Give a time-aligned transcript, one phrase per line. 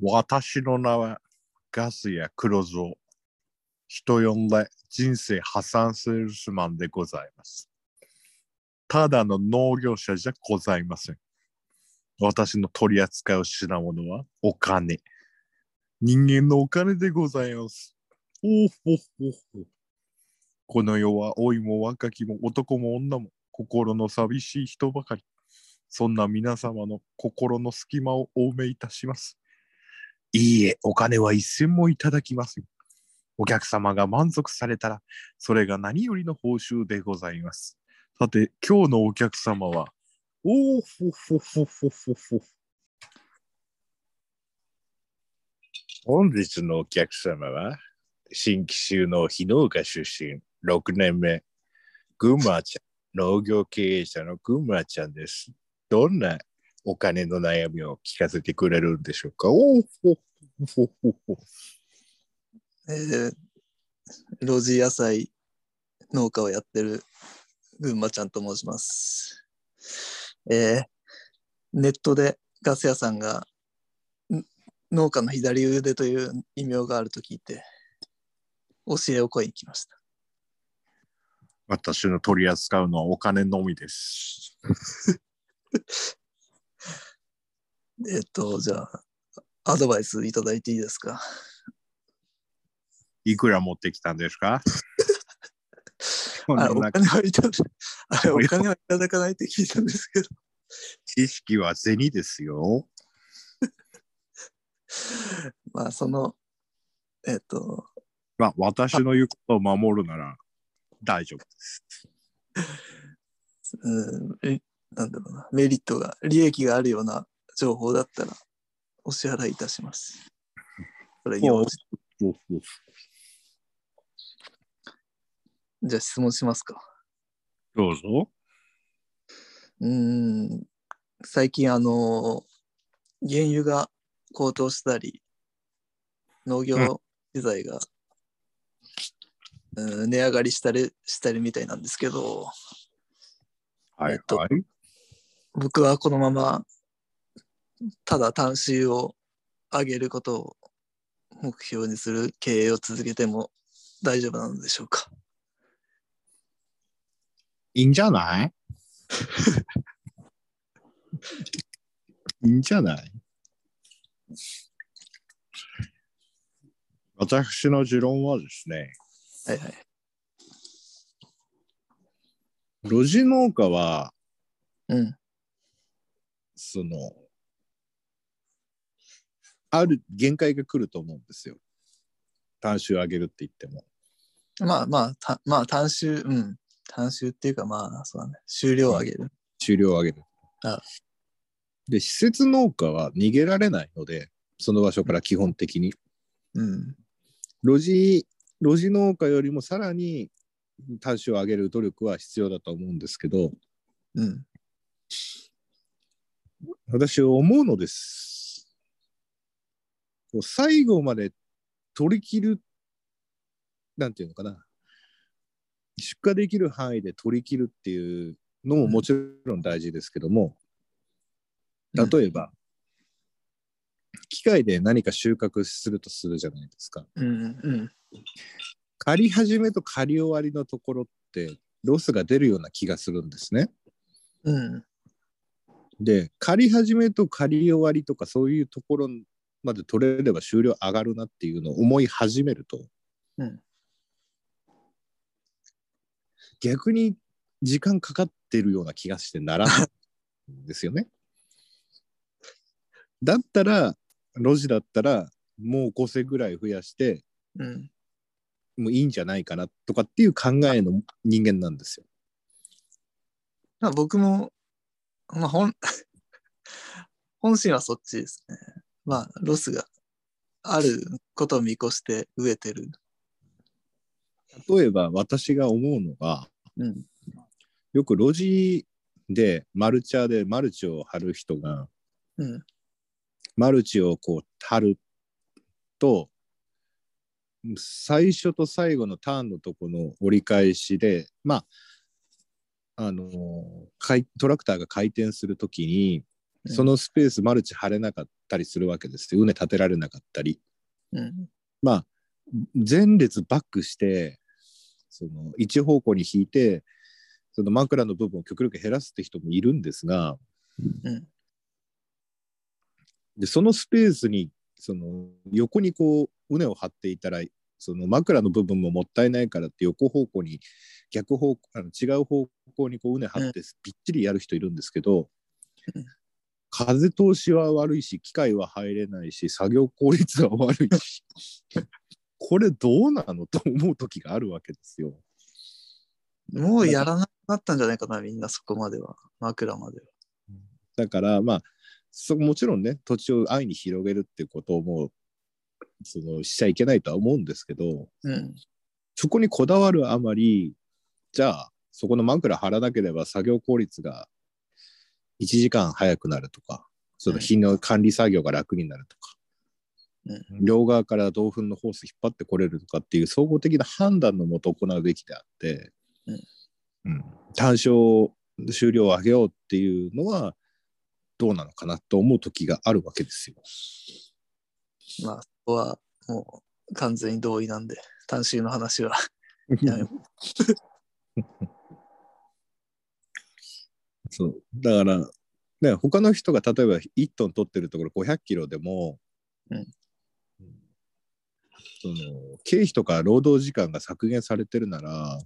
[0.00, 1.20] 私の名は
[1.72, 2.92] ガスや黒蔵。
[3.88, 7.68] 人呼んで人生破産セールスマンでございます。
[8.86, 11.18] ただの農業者じゃございません。
[12.20, 15.00] 私の取り扱う品物はお金。
[16.00, 17.96] 人間のお金でございます。
[18.44, 19.64] おーほほほ。
[20.66, 25.24] この世は老いも若きも男も女も心の寂しい人ばかり。
[25.88, 29.36] そんな皆様の心の隙間をお埋めいたします。
[30.32, 32.64] いいえ、お金は一銭もいただきません。
[33.38, 35.00] お客様が満足されたら、
[35.38, 37.78] それが何よりの報酬でございます。
[38.18, 39.86] さて、今日のお客様は、
[40.44, 42.40] おーほほほほほほ。
[46.04, 47.78] 本日のお客様は、
[48.32, 51.42] 新規収納非農家出身、6年目、
[52.18, 55.52] 群馬ちゃん、農業経営者の群馬ちゃんです。
[55.88, 56.38] どんな
[56.90, 59.50] お金の悩みを聞かせてくれるんでしょうか？
[59.50, 60.16] おーほ
[60.74, 61.38] ほほほほ。
[62.88, 63.32] えー、
[64.40, 65.30] 路地野菜
[66.14, 67.02] 農家をやってる
[67.78, 69.44] 群馬ちゃんと申します。
[70.50, 70.84] えー、
[71.74, 73.46] ネットでガス屋さんが
[74.30, 74.42] ん
[74.90, 77.62] 農家の左腕という異名があると聞いて
[78.86, 80.00] 教えを請いに来ました。
[81.66, 84.58] 私の取り扱うのはお金のみです。
[88.06, 89.02] えっと、じゃあ、
[89.64, 91.20] アドバイスいただいていいですか？
[93.24, 94.62] いくら持ってきたんですか？
[96.50, 97.50] あれお金はいただ
[98.08, 100.28] あれお金はいただかないって聞いたんですけど。
[101.04, 102.88] 知識は銭ですよ。
[105.72, 106.36] まあ、その、
[107.26, 107.86] えっと、
[108.38, 110.36] まあ、私の言うことを守るなら
[111.02, 111.82] 大丈夫です。
[113.82, 114.60] うん、え
[114.92, 117.26] なんだろうな、メリットが、利益があるような
[117.58, 118.32] 情報だったら、
[119.02, 120.30] お支払いいたします。
[121.24, 121.52] それじゃ
[125.98, 126.80] あ質問しますか。
[127.74, 128.30] どうぞ。
[129.80, 130.68] うーん、
[131.24, 132.46] 最近あの、
[133.28, 133.90] 原油が
[134.32, 135.20] 高騰したり、
[136.46, 137.02] 農業
[137.34, 137.80] 資材が、
[139.76, 142.52] うん、値上がりしたりしたりみたいなんですけど、
[143.96, 144.50] はい、えっとはい。
[145.54, 146.64] 僕はこのまま
[148.04, 149.14] ただ単収を
[149.70, 150.56] 上げることを
[151.42, 153.50] 目標にする経営を続けても
[154.02, 155.10] 大丈夫なのでしょうか？
[157.74, 158.52] いいんじゃない？
[162.44, 163.12] いいんじゃない？
[167.16, 168.92] 私の持論はですね、
[169.46, 169.74] はいはい。
[172.84, 174.12] 路地農家は、
[174.88, 175.16] うん。
[176.54, 177.12] その、
[179.70, 181.56] ある限界が来ると思うんですよ。
[182.60, 183.84] 単収上げるって言っても。
[184.60, 186.56] まあまあ、たまあ単収、うん。
[186.88, 188.34] 単収っていうかまあ、そうだね。
[188.46, 189.30] 収量を上げる。
[189.58, 190.22] 収量を上げる。
[190.64, 190.80] あ
[191.88, 195.92] で、施設農家は逃げられないので、その場所から基本的に。
[196.54, 196.96] うん。
[197.62, 198.26] 路地、
[198.60, 200.30] 路地農家よりもさらに
[201.00, 203.52] 単収を上げる努力は必要だと思うんですけど、
[204.14, 204.44] うん。
[206.90, 208.27] 私思うのです。
[210.32, 211.32] こう最後まで
[211.94, 212.60] 取り切る、
[213.96, 214.64] なんていうのかな。
[215.98, 219.12] 出荷できる範囲で取り切るっていうのももち
[219.44, 220.68] ろん大事ですけども、うん
[222.10, 222.52] 例えば、
[224.28, 227.06] 機械で何か収穫するとするじゃないですか。
[227.16, 227.58] うん。
[227.62, 227.90] うん。
[228.98, 233.70] 刈り始めと刈り終わりのところってロスが出るような気がするんですね。
[234.44, 234.84] うん。
[235.98, 239.08] で、刈り始めと刈り終わりとかそういうところ
[239.68, 242.86] まで取れれば終了上がるなっていうのを思い始めると、
[243.38, 243.60] うん
[246.60, 247.14] 逆に
[247.62, 249.72] 時間かかってるような気がしてならな
[250.48, 251.08] いんですよね。
[253.22, 253.96] だったら、
[254.34, 257.24] 路地だったらもう5世ぐらい増やして
[257.58, 257.90] うん。
[258.76, 262.06] もういいんじゃないかなとかっていう考えの人間なんですよ。
[263.80, 264.52] まあ僕も、
[265.28, 265.74] まあ本、
[267.40, 268.56] 本心はそっちですね。
[269.08, 269.86] まあロスが
[270.62, 271.00] ある
[271.34, 272.90] ことを見越して植えてる。
[274.68, 276.46] 例えば私が思うのが、
[276.76, 277.06] うん。
[277.94, 278.86] よく路地
[279.30, 281.88] でマルチャーでマルチを張る人が、
[282.36, 282.62] うん。
[283.56, 284.98] マルチをこう張る
[285.98, 286.28] と、
[287.78, 291.64] 最初と最後のターンのとこの折り返しで、ま
[292.96, 293.22] あ、あの
[294.38, 296.24] トラクターが回転するときに、
[296.66, 299.40] そのスペースマルチ張れなかったりするわけですよ。
[299.40, 300.60] 畝立てられなかったり。
[301.12, 301.48] うん。
[301.82, 302.06] まあ、
[302.74, 304.38] 前列バックして、
[305.08, 306.84] その一方向に引いて、
[307.52, 310.36] その枕の部分を極力減らすって人もいるんですが、
[311.04, 311.26] うん。
[313.36, 317.40] でそのスペースにその横にこう畝を張っていたら
[317.78, 320.60] その枕の部分ももったいないからって横方向に
[321.10, 325.28] 逆方向あの違う方向にこう畝張ってぴっちりやる人いるんですけど、
[325.94, 326.04] うん
[326.70, 331.24] 風通しは悪いし機械は入れないし作業効率は悪いし
[332.38, 335.20] これどうなのと思う時があるわけですよ。
[336.52, 339.16] もうやらなくなったんじゃないかな、みんなそこまでは。
[339.40, 340.06] 枕までは。
[340.96, 341.62] だからまあ
[342.10, 345.12] そもちろんね土地を愛に広げるっていうことをもう
[346.02, 348.54] そのしちゃいけないとは思うんですけどうん。
[349.14, 350.74] そこにこだわるあまり
[351.32, 354.28] じゃあそこの枕張らなければ作業効率が
[355.40, 356.88] 1時間早くなるとか
[357.18, 359.34] その日の管理作業が楽になるとか、
[360.26, 360.64] うん。
[360.64, 365.92] 両側から銅粉のホース引っ張ってこれるとかっていう総合的な判断のもと行うべきであって、
[366.26, 366.40] うん。
[367.06, 367.24] うん。
[367.56, 368.30] 単勝
[368.72, 370.54] 終了を上げようっていうのは
[371.38, 373.56] どうなのかなと思う時があるわけですよ。
[375.24, 375.98] まあ、そこは
[376.28, 377.96] もう完全に同意なんで、
[378.28, 379.12] 単身の話は。
[379.82, 380.08] やめよ
[384.38, 385.30] そうだから、
[385.80, 389.18] ね、他の人が例えば1トン取ってるところ500キロでも、
[389.70, 389.86] うん
[392.00, 392.14] その
[392.62, 395.40] 経費とか労働時間が削減されてるなら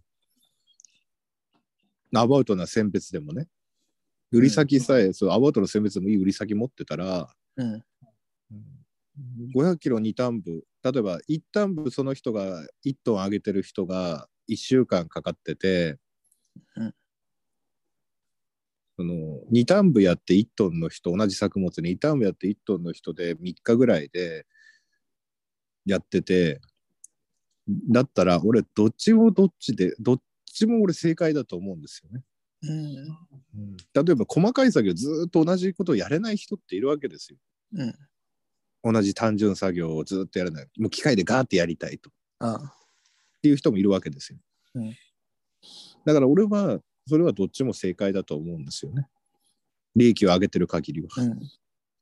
[2.14, 3.48] アバウトな選別でもね
[4.30, 7.62] 売り先さえ、そうアバウトの選別でもいい売り先持ってたらう。
[7.62, 7.82] うん。
[9.54, 15.98] 500キロ2単部例えば1単部その人が1トン上げてる人が1週間かかってて、うん
[18.96, 24.46] その2単部やって1トンの人同じ作物に2単部やって1トンの人で3日ぐらいで
[25.86, 26.60] やってて
[27.90, 32.22] だったら俺どっちもどっちでどっちも俺正解だと思うんですよね。
[32.62, 33.76] うん。
[33.76, 37.38] 例えば細かい作業ずーっと同じことをやれない人っているわけですよ。
[37.74, 38.92] うん。
[38.94, 40.66] 同じ単純作業をずっとやらない。
[40.78, 42.10] もう機械でガーってやりたいと。
[42.40, 42.56] ああ。
[42.56, 44.38] っていう人もいるわけですよ。
[44.74, 44.94] うん
[46.04, 49.08] だから俺はそれはどっちも正解だと思うんですよね。
[49.94, 51.08] 利益を上げてる限りは。
[51.16, 51.40] うん。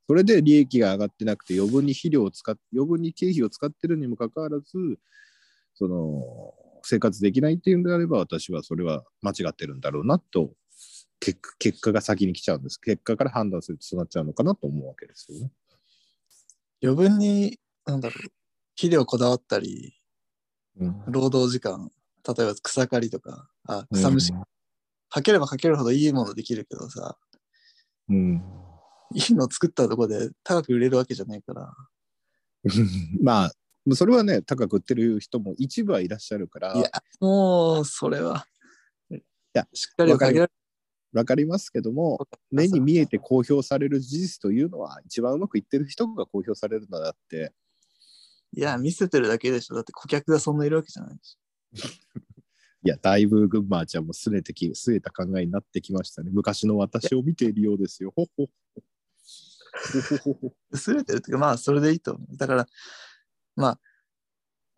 [0.06, 4.98] それで利益が上がってなくて余分に肥料を使っ余分に経費を使ってるにもかかわらず
[5.74, 6.52] その
[6.82, 10.50] 生活できないっていうんであれば私はそれは間違ってるんだろうなと
[11.20, 15.52] 結結果が先に来ちゃうんです結果から判断するとそうなっちゃうのかなと思うわけですよね。
[16.82, 18.30] 余分に、なんだろう、
[18.74, 19.94] 肥料こだわったり、
[20.78, 21.90] うん労働時間、
[22.26, 24.32] 例えば草刈りとか、あ草むし、
[25.10, 27.18] かければかけるほどいいものできるけどさ、
[28.08, 28.42] うん。
[29.14, 31.74] いいの作ったとこで高く売れるわけじゃないから、
[33.22, 33.52] まあ
[33.94, 36.74] それはね高く売ってる人も一部はいらっしゃるから。
[36.76, 36.90] いや、
[37.20, 38.46] もう、それは、
[39.52, 40.52] やしっかりかけられ
[41.12, 47.52] わかりますけども目に見えて公表される事実というのは一番うまくいってる人が公表されるのだって。
[48.52, 49.74] いや、見せてるだけでしょ。
[49.74, 51.38] だって顧客がそんないるわけじゃないし。
[52.82, 58.46] いやだいぶ群馬ちゃんもすれてきすれた考えになってきましたね昔の私を見ているようですよほほ
[59.80, 62.36] ほほほほ薄れてるっていうか、まあ、それでいいと思う。
[62.36, 62.66] だから、
[63.56, 63.80] まあ、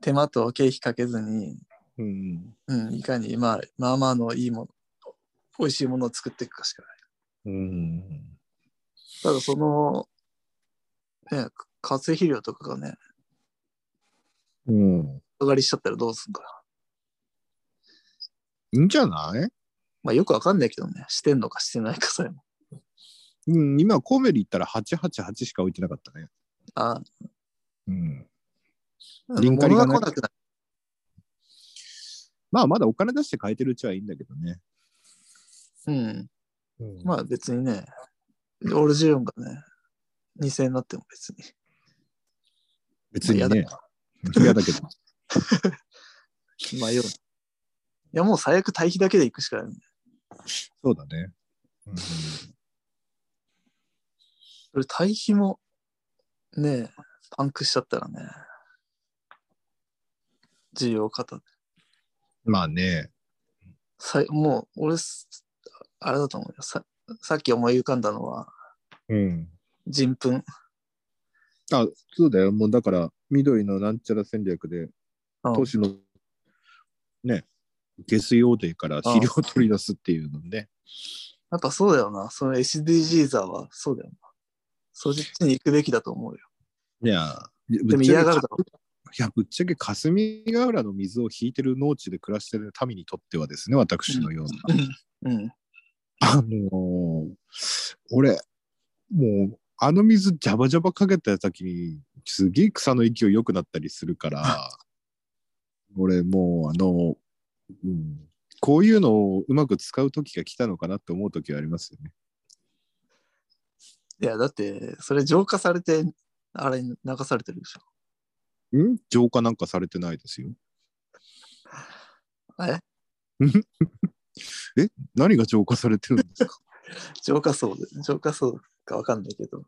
[0.00, 1.58] 手間と経費かけずに、
[1.98, 4.68] うんうん、いかに、まあ、まあまあのいいもの、
[5.58, 6.92] 美味しいものを作っていくかしかない。
[7.44, 8.22] うん
[9.22, 10.08] ただ、その、
[11.30, 11.48] ね、
[11.80, 12.94] 化成肥料とかがね、
[14.66, 16.61] うん上がりしちゃったらどうすんかな。
[18.72, 19.48] いいんじゃない？
[20.02, 22.44] まあ、よくわかんないけどね、してんのかしてないかさえも。
[23.46, 26.28] うん、今、コメリ行ったら888しか置いてなかったね。
[26.74, 27.00] あ
[27.88, 28.26] うん、
[29.28, 30.34] あ、リンカリが来なくなる。
[32.50, 34.60] まあ、まだお金出して買えてるうちはいいんだけどね。
[35.86, 36.30] うん。
[36.80, 37.84] うんまあ別にね、
[38.74, 39.62] オルジオンがね、
[40.40, 41.44] 2000円になっても別に。
[43.12, 43.80] 別にねまあ嫌だ。
[44.40, 44.80] 嫌だけど。
[46.80, 47.02] まあよ。
[47.02, 47.04] い
[48.12, 49.72] やもう最悪対比だけで行くしかない。
[50.82, 51.32] そうだね。
[51.86, 51.94] うん
[54.72, 55.60] それ対比も
[56.56, 56.90] ね、
[57.36, 58.20] パンクしちゃったらね、
[60.74, 61.42] 需要方で。
[62.44, 63.10] まあね。
[63.98, 65.28] さいもう俺す、
[66.00, 66.62] あれだと思うよ。
[66.62, 66.84] さ
[67.20, 68.48] さっき思い浮かんだのは、
[69.08, 69.48] うん。
[69.86, 70.42] 人糞。
[71.72, 72.50] あ、そうだよ。
[72.50, 74.88] もうだから、緑のなんちゃら戦略で、
[75.44, 75.94] うん都市の
[77.24, 77.44] ね、
[78.06, 80.68] 下水汚泥から肥料を取り出すっていうのね。
[81.50, 82.30] やっぱそうだよな。
[82.30, 84.28] その SDGs はそうだよな。
[84.92, 86.38] そっちに行くべきだと思うよ。
[87.04, 95.30] いや、でもぶっちゃけ嫌がるだろいや、ぶっちゃけ霞ヶ浦の水を引いてる農地で暮らしてる民にとってはですね、私のような。
[95.30, 95.34] う。
[95.34, 95.52] うん。
[96.20, 97.28] あのー
[98.12, 98.38] 俺、
[99.10, 104.42] もう、あの水ジャバジャバかけた時に、すげえ草の勢い良くなったりするから、
[105.96, 107.16] 俺もう、あの、
[107.84, 108.28] うん、
[108.60, 112.10] こういうのをうまく使う時が来たのかなって思う時はありますよね。
[114.20, 116.04] いや、だって、それ浄化されて、
[116.52, 117.80] あれに流されてるでしょ。
[118.78, 118.96] ん？
[119.10, 120.48] 浄化なんかされてないですよ。
[122.68, 122.78] え？
[124.80, 124.88] え？
[125.14, 126.58] 何が浄化されてるんですか？
[127.24, 129.64] 浄化層で、浄化層かわかんないけど、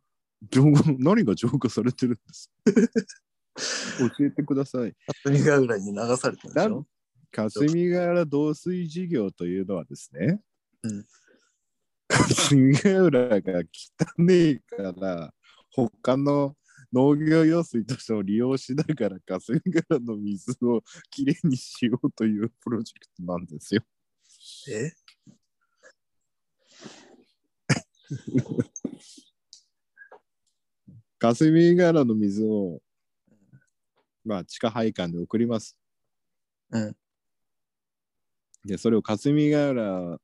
[0.50, 4.08] 浄化何が浄化されてるんですか？
[4.16, 4.94] 教えてください。
[5.24, 6.86] 霞ヶ浦に流されてるでしょ。
[7.34, 10.40] 霞ヶ浦導水事業というのはですね、
[10.82, 11.04] うん
[12.06, 13.62] 霞ヶ浦が汚
[14.18, 15.34] ねえから、
[15.70, 16.54] 他の
[16.92, 23.82] 農業用水としても利用しながら霞ヶ浦の水をきれいにしようというプロジェクトなんですよ。
[24.68, 24.92] え？
[31.18, 32.80] 霞ヶ浦の水を、
[34.24, 35.76] まあ、地下配管で送ります。
[36.70, 36.96] うん。
[38.64, 40.18] で、それを霞ヶ浦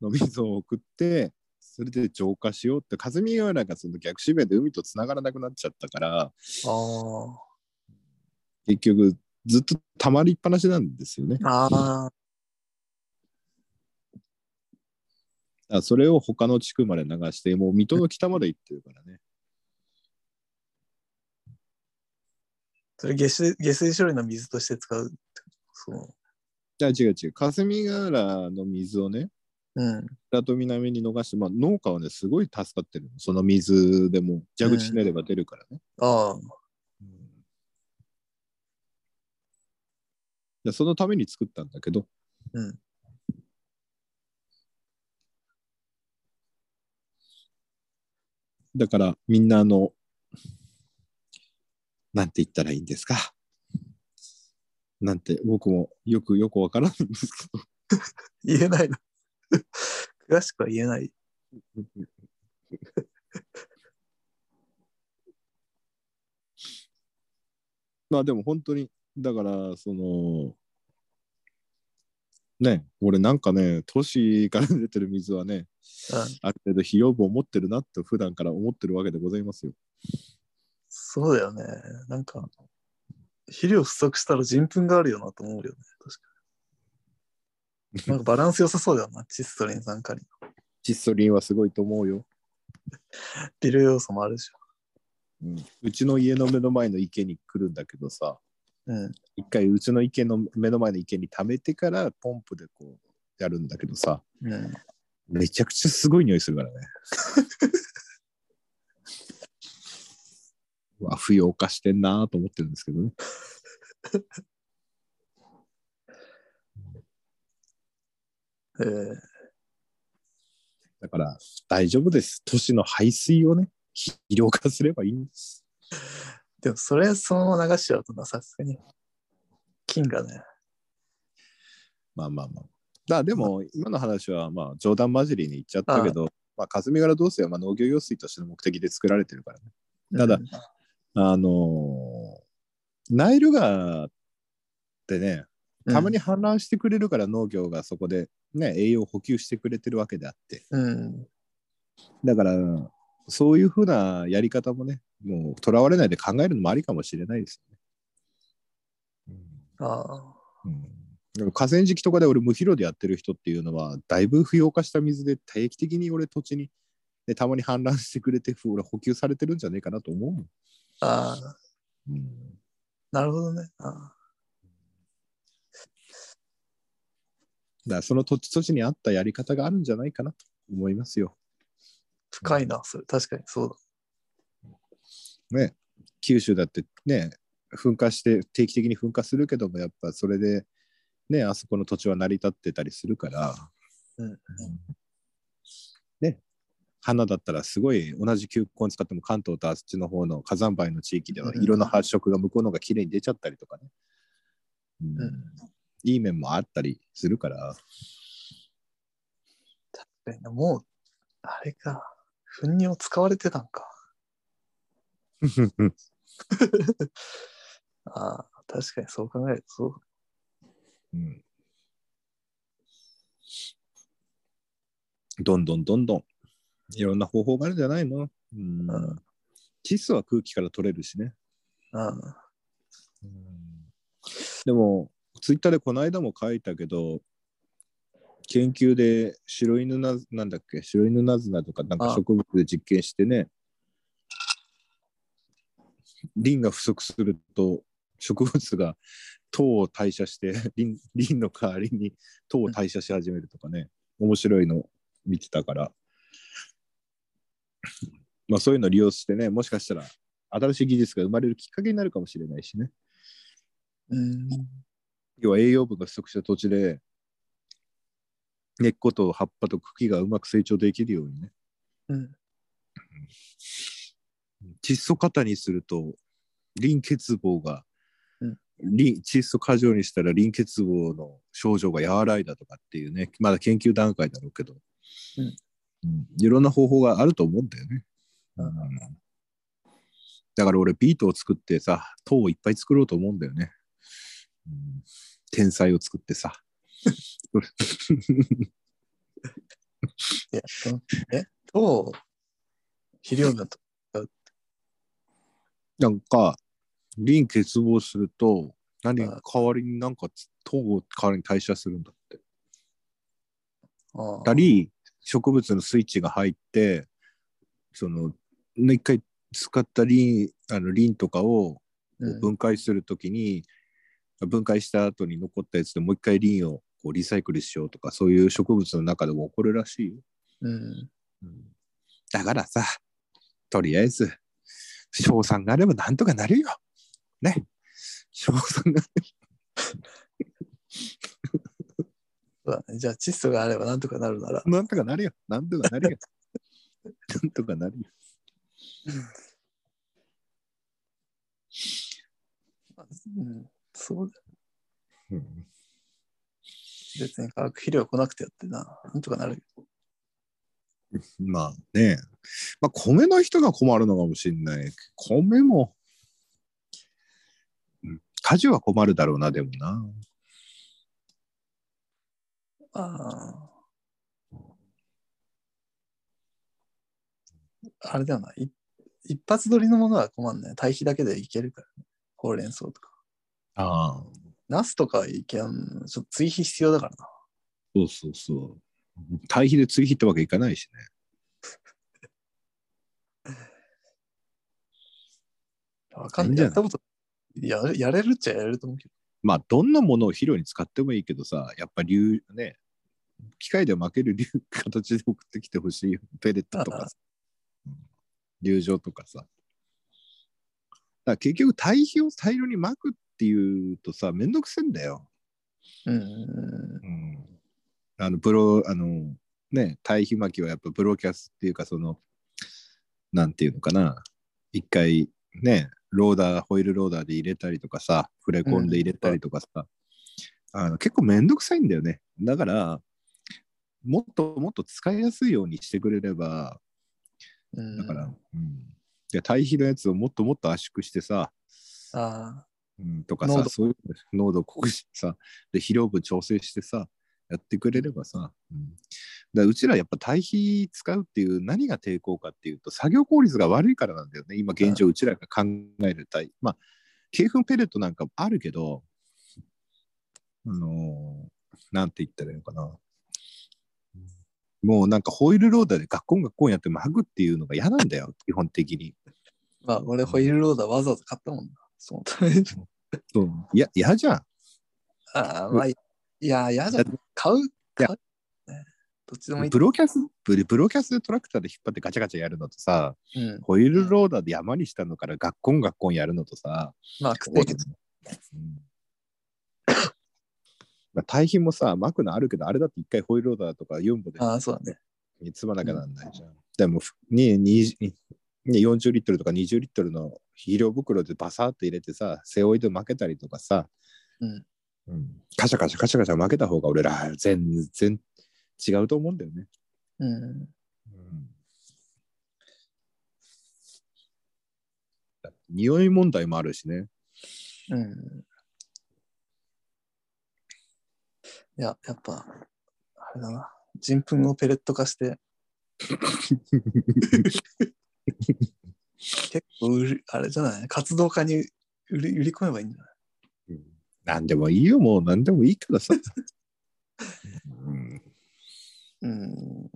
[0.00, 6.32] の水を送って、それで浄化しようって、霞ヶ浦がその逆指名で海とつながらなくなっちゃったから。
[8.66, 9.16] 結局
[9.46, 11.38] ずっと溜まりっぱなしなんですよね。
[11.44, 11.68] あ
[12.08, 12.12] あ。
[15.76, 19.18] あそれを他の地区まで流して、もう水戸の北まで行ってるからね。
[22.98, 25.10] それ下水下水処理の水として使う
[25.72, 26.23] そじゃ
[26.82, 27.32] あ違う違う。
[27.32, 29.28] 霞ヶ浦の水をね、
[29.76, 29.82] う。
[29.82, 30.06] うん。
[30.30, 33.10] 北と南に逃して、まあ、農家はね、すごい助かってるの。
[33.18, 35.78] その水でも蛇口ひねれば出るからね。
[35.98, 36.64] ああ。
[40.64, 42.06] でそのために作ったんだけど、
[42.54, 42.78] うん。
[48.76, 49.92] だからみんなあの、
[52.14, 53.33] なんて言ったらいいんですか？
[55.04, 57.62] なんて僕もよくよくわからないんですけど、
[58.42, 58.96] 言えないの。
[60.30, 61.12] 詳しくは言えない。
[68.08, 70.56] まあでも本当に、だからその、
[72.60, 75.66] ね、俺なんかね、都市から出てる水はね、
[76.12, 76.18] うん。
[76.40, 79.72] ある程度費用分を持ってるなって普段から思ってるわけでございますよ。
[80.88, 81.62] そうだよね。
[82.08, 82.48] なんか、
[83.54, 85.68] 肥料不足したら人糞があるよなと思うよね。
[86.00, 86.28] 確か
[87.92, 88.02] に。
[88.08, 89.24] なんかバランス良さそうだよな。
[89.26, 90.26] チストリン酸カリン。
[90.84, 92.26] 窒素リンはすごいと思うよ。
[93.60, 94.50] 微量要素もあるでし
[95.42, 98.40] うん、うちの家の目の前の池に来るんだけどさ、ょ。
[98.86, 99.12] うん。
[99.36, 102.98] 一回うちの池の目の前の池に溜めてからポンプでこう
[103.38, 104.72] やるんだけどさ、うん。
[105.28, 106.74] めちゃくちゃすごい匂いするからね。
[111.04, 113.12] うわ、不要化してんなと思ってるんですけどね。
[118.80, 119.14] えー、
[121.00, 122.42] だから大丈夫です。
[122.44, 125.64] 都市の排水をね、肥料化すればいいんです。
[126.60, 128.78] でもそれそのまま流しちゃうとな、さすがに。
[129.86, 130.42] 菌がね。
[132.16, 132.64] まあまあまあ。
[133.06, 139.64] だでも、今の話はまあ冗談交じりに言っちゃったけど、まあ、霞ヶ浦導水はまあ農業用水としての目的で作られてるからね。
[140.16, 140.48] ただうん
[141.14, 142.44] あのー
[143.10, 144.08] ナイル川っ
[145.06, 145.44] てね、
[145.86, 150.64] たまに氾濫してくれるから農業がそこで、ね、栄養を補給してくれてるわけであって。
[150.70, 151.26] うん。
[152.24, 152.54] だから、
[153.28, 157.60] そういうふうなやり方もね、もうとらわれないで考えるのもありかもしれないです
[159.28, 159.36] よね。
[159.80, 160.34] ああ。
[160.64, 161.04] うん
[161.52, 166.70] 河川敷とかで俺無肥料でやってる人っていうのはだいぶ不要化した水で定期的に俺土地に、
[167.26, 170.46] ね、たまに氾濫してくれて俺補給されてるんじゃねえかなと思うもん。
[171.00, 171.56] ああ。
[172.08, 172.58] うん
[173.12, 173.70] なるほどね。
[173.78, 174.14] ああ
[177.86, 180.38] だその土地土地に合ったやり方があるんじゃないかなと
[180.72, 181.36] 思いますよ。
[182.32, 183.04] 深いな、それ。
[183.04, 185.76] 確かにそうね、
[186.20, 187.30] 九州だってね、
[187.76, 190.64] 噴火して定期的に噴火するけども、やっぱそれで、
[191.28, 193.54] ね、あそこの土地は成り立ってたりするから、
[194.18, 194.36] うんね、
[197.04, 203.90] 花だったらすごい同じ球根使っても関東とあっちの方の火山灰の地域ではうん色の発色が向こうの方が綺麗に出ちゃったりとかね、
[205.02, 205.24] うんだ。
[205.26, 205.32] うん。
[206.02, 207.76] いい面もあったりするから、
[209.92, 210.86] 確かになもう、
[211.42, 212.02] あれか。
[212.46, 213.86] 糞尿を使われてたんか。
[218.06, 219.94] ああ、確かにそう考えるとそう。
[221.12, 221.44] うん
[225.40, 226.24] どんどんどんどん
[226.92, 228.90] いろんな方法があるんじゃないの、うん。
[228.90, 229.22] うん。
[229.84, 231.34] 窒素は空気から取れるしね。
[231.92, 232.12] あ
[234.64, 235.10] でも、
[235.40, 237.20] ツイッターでこの間も書いたけど、
[238.48, 240.82] 研究で白犬ななんだっけ？
[240.82, 242.14] 白犬ナズナとかなんかあ。
[242.14, 243.48] 植物で実験してね。
[246.36, 247.82] リンが不足すると
[248.18, 248.96] 植物が
[249.50, 252.14] 糖を代謝して リンリンの代わりに
[252.48, 253.90] 糖を代謝し始めるとかね。
[254.18, 254.88] 面白いの
[255.26, 255.92] 見てたから
[258.48, 260.04] まあそういうのを利用してねもしかしたら
[260.50, 262.90] 新しい技術が生まれるきっかけになるかもしれないしね。
[264.10, 264.48] うん。
[265.38, 267.00] 要は栄養分が不足した土地で
[268.78, 271.52] 根っこと葉っぱと茎がうまく成長できるようにね。
[272.08, 272.32] うん。
[274.82, 276.14] 窒素過多にすると
[276.76, 277.84] リン欠乏が、
[278.40, 278.58] うん。
[278.80, 284.74] リン窒素過剰にしたらリン欠乏の症状が和らいだとかっていうねまだ研究段階だろうけど、
[285.38, 285.56] うん
[286.04, 286.26] うん。
[286.38, 288.04] いろんな方法があると思うんだよね、
[288.58, 288.66] うん。
[288.66, 288.72] うん
[290.56, 293.72] だから俺ビートを作ってさ糖をいっぱい作ろうと思うんだよね、
[294.68, 295.02] うん。
[295.50, 296.54] 天才を作ってさ。
[300.52, 300.62] いや、
[301.32, 302.12] え、と、
[303.22, 303.78] 肥料分と、
[305.98, 306.56] なんか、
[307.16, 310.28] リン欠乏すると、何あ代わりになんか
[310.64, 312.40] 糖を代わりに代謝するんだって。
[314.14, 314.90] ああたり、
[315.24, 317.08] 植物のスイッチが入って、
[317.92, 318.32] その、
[318.76, 321.80] 一回使ったリン、あのリンとかを
[322.20, 323.64] うん分解するときに、
[324.40, 330.14] 分解した後に残ったやつでもう一回リンをこうリサイクルしようとか、そういう植物の中でも起こるらしいよ。
[330.62, 331.10] うん。
[332.32, 332.84] だからさ、
[333.70, 334.32] とりあえず、
[335.10, 336.68] 賞賛があればなんとかなるよ。
[337.40, 337.66] ね。
[338.30, 339.02] 賞賛が
[342.64, 342.98] そうだね。
[342.98, 345.30] じゃあ、窒素があればなんとかなるなら、なんとかなるよ。
[345.48, 346.18] なんとかなるよ。
[347.42, 348.04] なんとかなるよ。
[353.36, 354.42] うん、そうだよ。
[355.32, 355.66] うん
[357.20, 359.84] 別に化学肥料来なくてやってな、なんとかなるよ。
[361.38, 362.18] まあね。
[362.80, 364.92] まあ米の人が困るのかもしれない。
[365.16, 365.94] 米も、
[368.02, 370.04] うん果樹は困るだろうな、でもな。
[372.94, 373.70] ああ。
[378.00, 378.52] あれだよな。
[378.56, 378.68] い
[379.24, 380.76] 一発撮りのものは困んない。
[380.76, 382.04] 堆肥だけでいけるからね。
[382.36, 383.10] ほうれん草とか。
[383.74, 384.24] ああ。
[384.68, 386.04] ナスとかはいけん。
[386.06, 387.28] ちょっと追肥必要だからな。
[387.96, 388.80] そうそうそう。
[389.48, 390.98] 堆肥で追肥ってわけいかないしね。
[396.12, 396.64] わかんない。
[396.64, 397.00] やったこと
[397.56, 399.14] やれやれるっちゃやれると思うけど。
[399.42, 402.78] まあ、どんなものを肥料に使ってもいいけどさ、やっぱ流、ね、
[403.58, 406.20] 機械で負ける流形で送ってきてほしいよ。
[406.40, 407.16] ペレットとかさ、
[407.86, 408.04] うん
[408.64, 409.40] 流状とかさ。
[409.40, 409.48] だか
[411.26, 415.28] ら結局、堆肥を大量に撒くっていうとさ、めんどくせえんだよ。
[416.06, 416.14] うん。
[416.14, 417.60] うん。
[418.16, 419.36] あの、プロ、あの、
[419.70, 422.18] ね、堆肥巻きはやっぱプロキャスっていうか、その、
[423.32, 424.16] なんていうのかな。
[424.72, 425.28] 一回、
[425.62, 429.86] ね、ローダー、ホイールローダーで入れたりとかさ、触れ込んで入れたりとかさ、
[430.72, 432.20] あの結構めんどくさいんだよね。
[432.40, 433.00] だから、
[434.04, 436.80] もっともっと使いやすいようにしてくれれば、
[437.76, 438.34] うん、だから、うん。
[439.32, 441.50] で、堆肥のやつをもっともっと圧縮してさ、
[442.12, 442.66] ああ。
[442.98, 443.96] うん、とかさ、そういう
[444.32, 445.36] 濃度を濃くしてさ、
[445.72, 447.08] で、肥料分調整してさ、
[447.48, 448.94] やってくれればさ、うん、
[449.52, 454.56] だうちらやっぱ堆肥使うっていう何が抵抗かっていうと、作業効率が悪いからなんだよね。
[454.56, 455.62] 今現状うちらが考
[456.02, 456.52] える堆。
[456.62, 456.76] まあ、
[457.32, 459.02] 鶏粉ペレットなんかもあるけど、
[460.66, 461.54] あのー
[461.94, 462.96] なんて言ったらいいのかな。
[464.84, 469.14] もうなんかホイールローダーでガッコンガッコンやって撒くっていうのが嫌なんだよ、 基本的に。
[469.82, 471.72] まあ、俺、ホイールローダーわざわざ買ったもんな。
[471.98, 472.64] そのために。
[473.32, 473.50] そう。
[473.72, 474.34] いや、嫌じゃん。
[475.34, 475.94] ああ、まあ、い
[476.40, 477.04] や、嫌じゃん。
[477.34, 477.56] 買う
[477.94, 478.84] 買う、ね、
[479.26, 479.70] どっちでもいい。
[479.70, 483.60] ブロキャス、ブロキャスでトラクターで引っ張ってガチャガチャやるのとさ、うん。
[483.60, 488.80] ホイールローダーで山にしたのからガッコンガッコンやるのとさ、まあ、食っていけうん
[491.14, 494.40] まあ、大比もさ、巻くのあるけど、あれだって一回ホイールローダーとか4歩で。
[494.40, 494.98] ああ、そうだね。
[495.52, 496.48] 積まなきゃなんないじゃん。
[496.48, 497.00] うん、でも
[497.30, 497.96] にに
[498.66, 503.86] に、40リットルとか20リットルの肥料袋でバサっと入れてさ、背負いで負けたりとかさ、
[504.40, 504.64] うん、
[505.56, 508.18] カシャカシャカシャカシャ負けた方が俺ら全然
[508.86, 509.66] 違うと思うんだよね。
[510.18, 510.28] うん。
[510.28, 510.68] うん
[515.68, 517.06] 匂い問題もあるしね。
[517.90, 518.44] うん。
[521.76, 522.46] いや、やっぱ、
[523.16, 523.68] あれだな。
[524.00, 525.38] 人糞をペレット化して、
[525.98, 526.14] 結
[529.80, 530.88] 構売り、あれじゃない？
[530.88, 531.56] 活動家に
[532.10, 533.08] 売り売り込めばいいんじゃない？
[533.70, 533.84] うん
[534.24, 536.14] なんでもいいよ、もう何でもいいからさ。
[537.86, 538.22] うん
[539.22, 539.90] うん。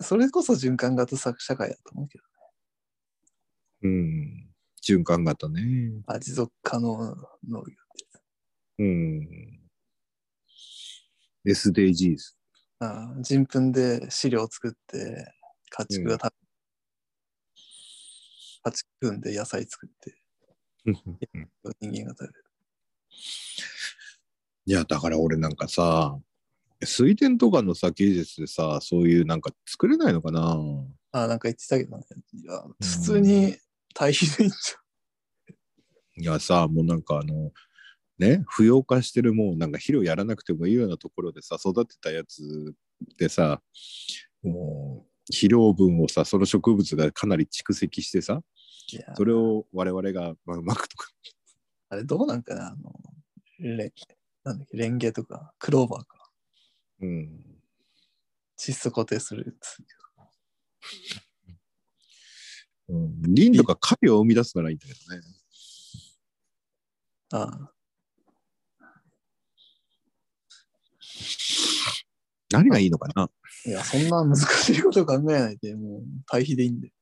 [0.00, 2.24] それこそ循環型社会だと思うけど、
[3.82, 4.48] うん。
[4.82, 5.92] 循環型ね。
[6.06, 7.16] あ持続可能
[7.48, 7.72] 農業って。
[8.78, 9.55] うん。
[11.46, 12.34] SDGs。
[12.80, 15.32] あ人糞で飼料を作って、
[15.70, 16.30] 家畜が食べ、
[18.64, 20.14] 家畜糞で野菜作って、
[20.84, 20.94] 人
[21.92, 22.44] 間が食べる。
[24.66, 26.18] いや、だから俺なんかさ、
[26.84, 30.58] 水田とかのさ、技術でさ、そういうなんか作れないのかな？
[31.12, 32.04] あなんか言ってたけどね。
[32.34, 33.56] いや、普通に
[33.94, 34.56] 堆肥でいいんじ
[36.18, 37.52] いやさ、もうなんかあの、
[38.18, 42.74] ね、不要化してるもうなんか肥料やらなくてもいいようなところでさ、育てたやつ
[43.18, 43.60] でさ、
[44.42, 48.42] もう肥料分をさ、その植物がかなり蓄積してさ、
[49.16, 51.08] それを我々がまあうまくとか、
[51.88, 52.68] あれどうなんかな？
[52.68, 52.92] あの、
[53.58, 53.92] レ
[54.44, 56.30] なんだっけ、レンゲとか、クローバーか。
[57.00, 57.42] うん。
[58.58, 59.78] 窒素固定するやつ。
[62.88, 65.22] うん、リンとか影を生み出すならいいんだけどね。
[67.32, 67.72] ああ
[72.50, 73.30] 何がいいのかな、
[73.64, 76.92] いや、そんな難しいこと考えないで、もう堆肥でいいんで。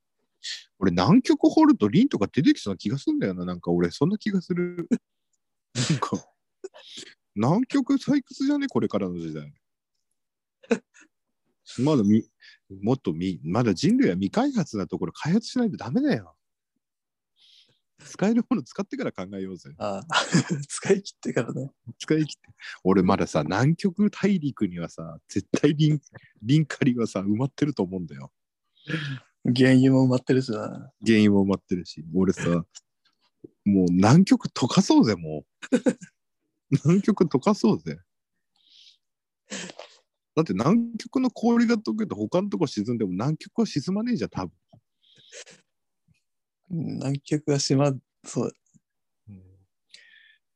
[0.78, 3.44] 俺南極掘るとリンとか出てきそうな気がするんだよな。
[3.44, 4.88] なんか俺そんな気がする。
[5.74, 6.22] なんか、
[7.35, 8.68] 南極採掘じゃね？
[8.68, 9.54] これからの時代。
[11.78, 12.28] まだみ、
[12.83, 16.37] もっとみ、まだ人類は未開発なところ開発しないとダメだよ。
[17.98, 19.70] 使えるもの使ってから考えようぜ。
[19.78, 20.24] ああ
[20.68, 21.70] 使い切ってからね。
[21.98, 22.48] 使い切って。
[22.83, 26.00] 俺まださ、南極大陸にはさ、絶対リン、
[26.42, 28.33] リンカリはさ、埋まってると思うんだよ。
[29.44, 30.92] 原油も埋まってるしな。
[31.07, 32.64] 原因も埋まってるし、俺さ、
[33.64, 35.76] もう南極溶かそうぜ、もう。
[36.85, 37.98] 南極溶かそうぜ。
[40.35, 44.52] だって南極の氷が溶けて他のとこ沈んでも南極は沈まねえじゃん、多分。
[46.70, 47.92] うん南極が島、
[48.24, 48.53] そう。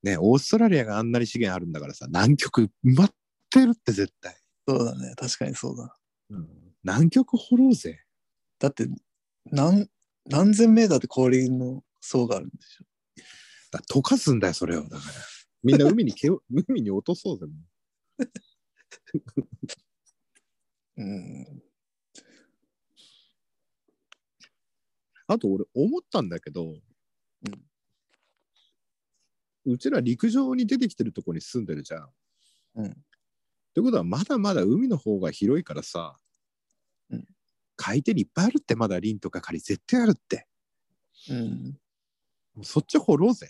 [0.02, 3.10] ねオーストラリアがあんなに資源あるんだからさ、南極埋まっ
[3.50, 4.36] てるって絶対。
[4.66, 5.14] そうだね。
[5.16, 5.96] 確かにそうだ。
[6.84, 8.00] 南極掘ろうぜ。
[8.58, 8.86] だって、
[9.46, 9.88] 何、
[10.26, 12.84] 何千メーターって氷の層があるんでしょ。
[13.70, 14.82] だ溶かすんだよ、それを。
[14.84, 15.00] だから。
[15.62, 17.46] みんな海にけを 海に落とそうぜ。
[17.46, 17.52] も
[20.96, 21.62] ううん。
[25.28, 26.74] あと俺思ったんだけど、
[29.64, 32.08] うちら陸上に出てきてるとこに住んでるじゃん。
[32.76, 32.86] うん。
[32.86, 32.90] っ
[33.74, 36.16] てことはまだまだ海の方が広いからさ、
[37.10, 37.24] うん
[37.80, 40.48] 海底にいっぱいあるってまだリンとかカリ絶対あるって。
[41.30, 41.78] うん。
[42.56, 43.48] もうそっち掘ろうぜ。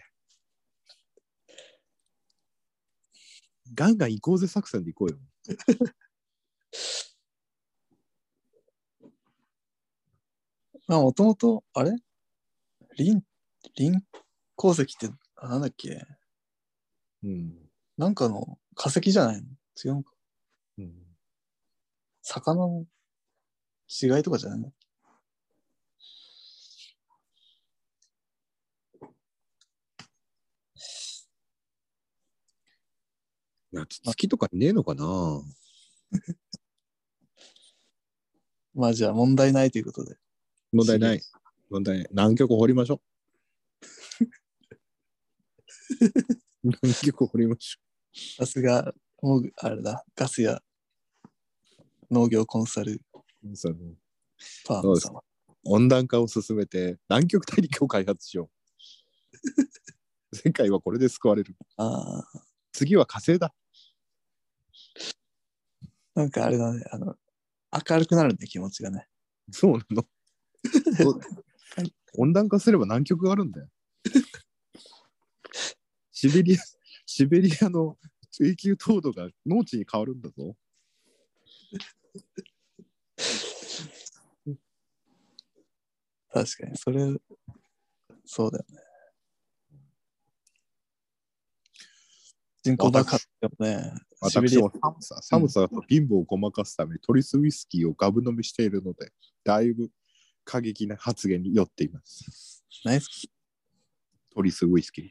[3.75, 5.19] ガンガン行こうぜ作戦で行こうよ。
[10.88, 11.92] まあ、もともと、あれ？
[12.98, 13.22] リン、
[13.77, 14.03] リン
[14.57, 16.03] 鉱石って、あなんだっけ？
[17.22, 17.53] うん。
[17.96, 19.42] なんかの化石じゃないの？
[19.85, 20.12] 違うのか。
[20.79, 20.92] うん、
[22.22, 22.87] 魚の
[23.90, 24.72] 違いとかじゃないの？
[33.72, 35.05] 夏月とかねえのかな？
[38.74, 40.16] まあじゃあ問題ないということで。
[40.73, 41.21] 問題ない。
[41.71, 42.09] 問題ない。
[42.11, 43.01] 南極掘りましょう。
[46.63, 47.81] 南極掘りましょ
[48.39, 50.63] さすが、もうあれだ、ガスや
[52.11, 53.01] 農業コンサル
[53.45, 53.57] う。
[53.57, 55.23] そのファーム様。
[55.65, 58.51] 温暖化を進めて南極大陸を開発しよ
[60.33, 60.37] う。
[60.37, 61.57] 世界はこれで救われる。
[61.77, 63.55] ああ、次は火星だ。
[66.15, 67.17] なんかあれだね、あの、
[67.89, 69.09] 明るくなるね、気持ちがね。
[69.51, 70.07] そうなの。
[72.16, 73.68] 温暖化すれば南極があるんだよ。
[76.12, 76.59] シベリア、
[77.07, 77.99] シベリアの
[78.40, 80.57] 永久凍土が農地に変わるんだぞ。
[86.31, 87.01] 確かに、それ、
[88.25, 88.79] そうだよね。
[92.62, 99.90] 人口爆発でもね、私も寒さ、寒さと貧乏をごまかすため、トリスウイスキーをガブ飲みしているので、だいぶ
[100.49, 102.65] 過激な発言に酔っています。
[102.83, 103.29] ナイス。
[104.35, 105.09] トリスウイスキー。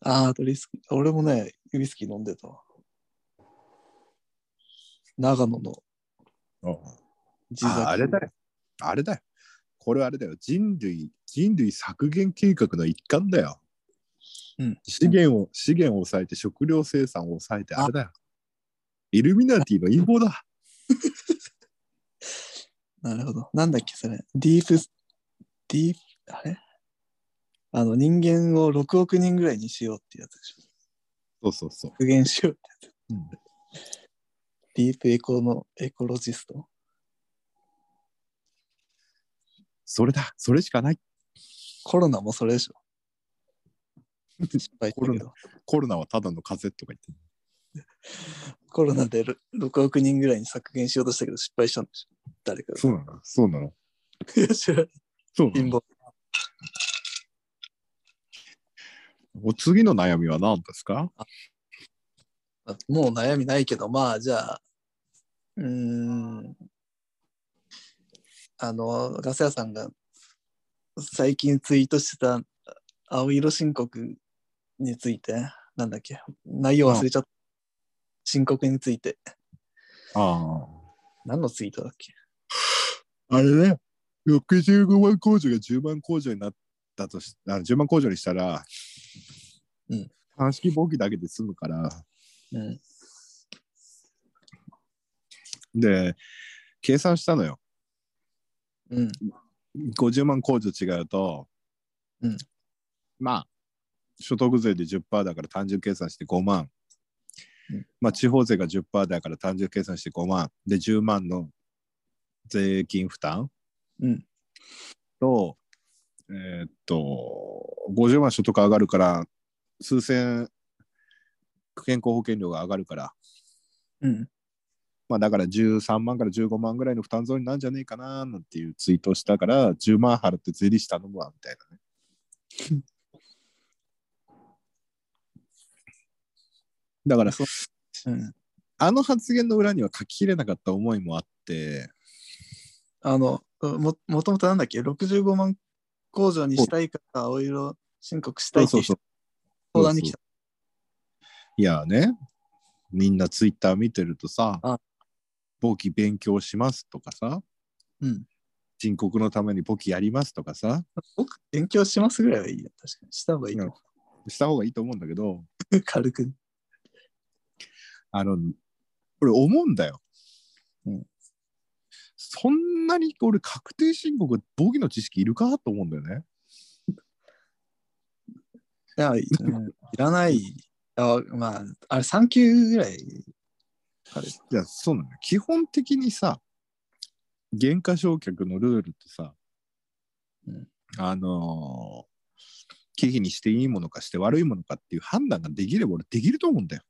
[0.00, 0.80] ああ、トリスキー。
[0.90, 2.60] 俺もね、ウイスキー飲んでたわ。
[5.16, 5.72] 長野の
[7.52, 7.80] 地酒。
[7.80, 8.30] ああれだよ。
[8.82, 9.20] あれだよ。
[9.78, 10.34] これはあれだよ。
[10.40, 13.60] 人類、人類削減計画の一環だよ。
[14.58, 18.10] うん資源を、資源を抑えて食料生産を抑えてあれだよ。
[19.12, 20.44] イルミナティの陰謀だ。
[23.08, 23.50] なるほど。
[23.52, 24.18] なんだっけ、それ。
[24.34, 24.78] ディープ、
[25.68, 26.00] ディープ、
[26.34, 26.58] あれ？
[27.72, 30.62] あの、人間を6億人ぐらいにしようってやつでしょ。
[31.42, 31.90] そうそうそう。
[31.92, 33.10] 復元しようってやつ。
[33.10, 33.30] うん
[34.74, 36.68] ディープエコのエコロジスト？
[39.86, 40.34] それだ。
[40.36, 40.98] それしかない。
[41.82, 42.74] コロナもそれでしょ。
[44.50, 45.32] 失敗したけど。
[45.64, 47.88] コロナはただの風邪とか言って。
[48.76, 52.30] コロナでろ6億人ぐらいに削減しようとしたけど失敗したんでしょ？
[52.44, 52.78] 誰かが。
[52.78, 53.20] そうなの？
[53.22, 53.72] そうなの？
[54.36, 54.90] いや知らない
[55.32, 55.82] そう貧乏。
[59.42, 61.10] お次の悩みは何ですか？
[62.86, 64.60] もう悩みないけど、まあじゃあ、
[65.56, 66.54] うーん、
[68.58, 69.88] あの、ガス屋さんが
[70.98, 72.42] 最近ツイートしてた
[73.08, 74.16] 青色申告
[74.78, 75.32] について、
[75.76, 77.35] なんだっけ、内容忘れちゃった。
[78.26, 79.18] 申告について。
[80.14, 80.66] あ
[81.24, 82.12] 何のツイートだっけ？
[83.30, 83.36] あ。
[83.36, 83.76] あれね。
[84.28, 86.54] 65万控除が10万控除になっ
[86.96, 88.64] たとし、あ10万控除にしたら、
[89.88, 90.10] うん。
[90.36, 91.88] 単式簿記だけで済むから、
[92.52, 92.80] うん。
[95.74, 96.16] で、
[96.82, 97.60] 計算したのよ。
[98.90, 99.12] うん。
[99.98, 101.46] 50万控除違うと、
[102.22, 102.36] うん
[103.18, 103.46] まあ、
[104.18, 106.68] 所得税で10%だから単純計算して5万。
[107.70, 110.50] うんまあ、地方税が10%だから単純計算して5万。
[110.66, 111.50] で、10万の
[112.46, 113.50] 税金負担
[114.00, 114.24] うん。
[115.20, 115.56] と、
[116.30, 119.24] えーっと、50万所得上がるから、
[119.80, 120.48] 数千
[121.84, 123.12] 健康保険料が上がるから、
[124.00, 124.28] うん。
[125.08, 131.56] まあだから13万から15万ぐらいの負担増になるんじゃねえかななんていうツイートをしたから、10万払って税理士頼むわみたい
[132.70, 132.82] なね。
[137.06, 137.32] だから、
[138.06, 138.34] うん。
[138.78, 141.88] あの発言の裏には書ききれなかった思いもあって、
[143.02, 145.56] あの、も、もともとなんだっけ ?65 万
[146.10, 148.98] 工場にしたいから青色申告したいっていう人
[149.72, 150.18] 相談に来た。
[151.58, 152.18] いやね、
[152.92, 154.78] みんなツイッター見てるとさあ、
[155.60, 157.40] 簿記勉強しますとかさ、
[158.00, 158.24] うん。
[158.78, 160.84] 申告のために簿記やりますとかさ、
[161.16, 162.70] 僕、勉強しますぐらいはいいよ。
[162.78, 163.12] 確かに。
[163.12, 163.74] した方がいいと思
[164.28, 165.80] した方がいいと思うんだけど、う。
[165.84, 166.30] 軽く。
[168.10, 168.38] あの、
[169.20, 170.00] 俺思うんだよ。
[170.86, 171.06] うん
[172.16, 176.24] そんなに俺確定申告、簿記の知識いるかと思うんだよね。
[178.98, 179.26] いや、うん、い
[179.96, 180.40] らない。
[180.96, 182.96] あまあ、あれ3級ぐらい。
[184.14, 185.16] あれいや、そうなのよ。
[185.20, 186.40] 基本的にさ、
[187.52, 189.34] 減価償却のルールってさ、
[190.46, 192.16] うんあのー
[192.98, 196.82] 経費にしていいものかして悪いものかっていう判断ができれば俺できると思うんだよ。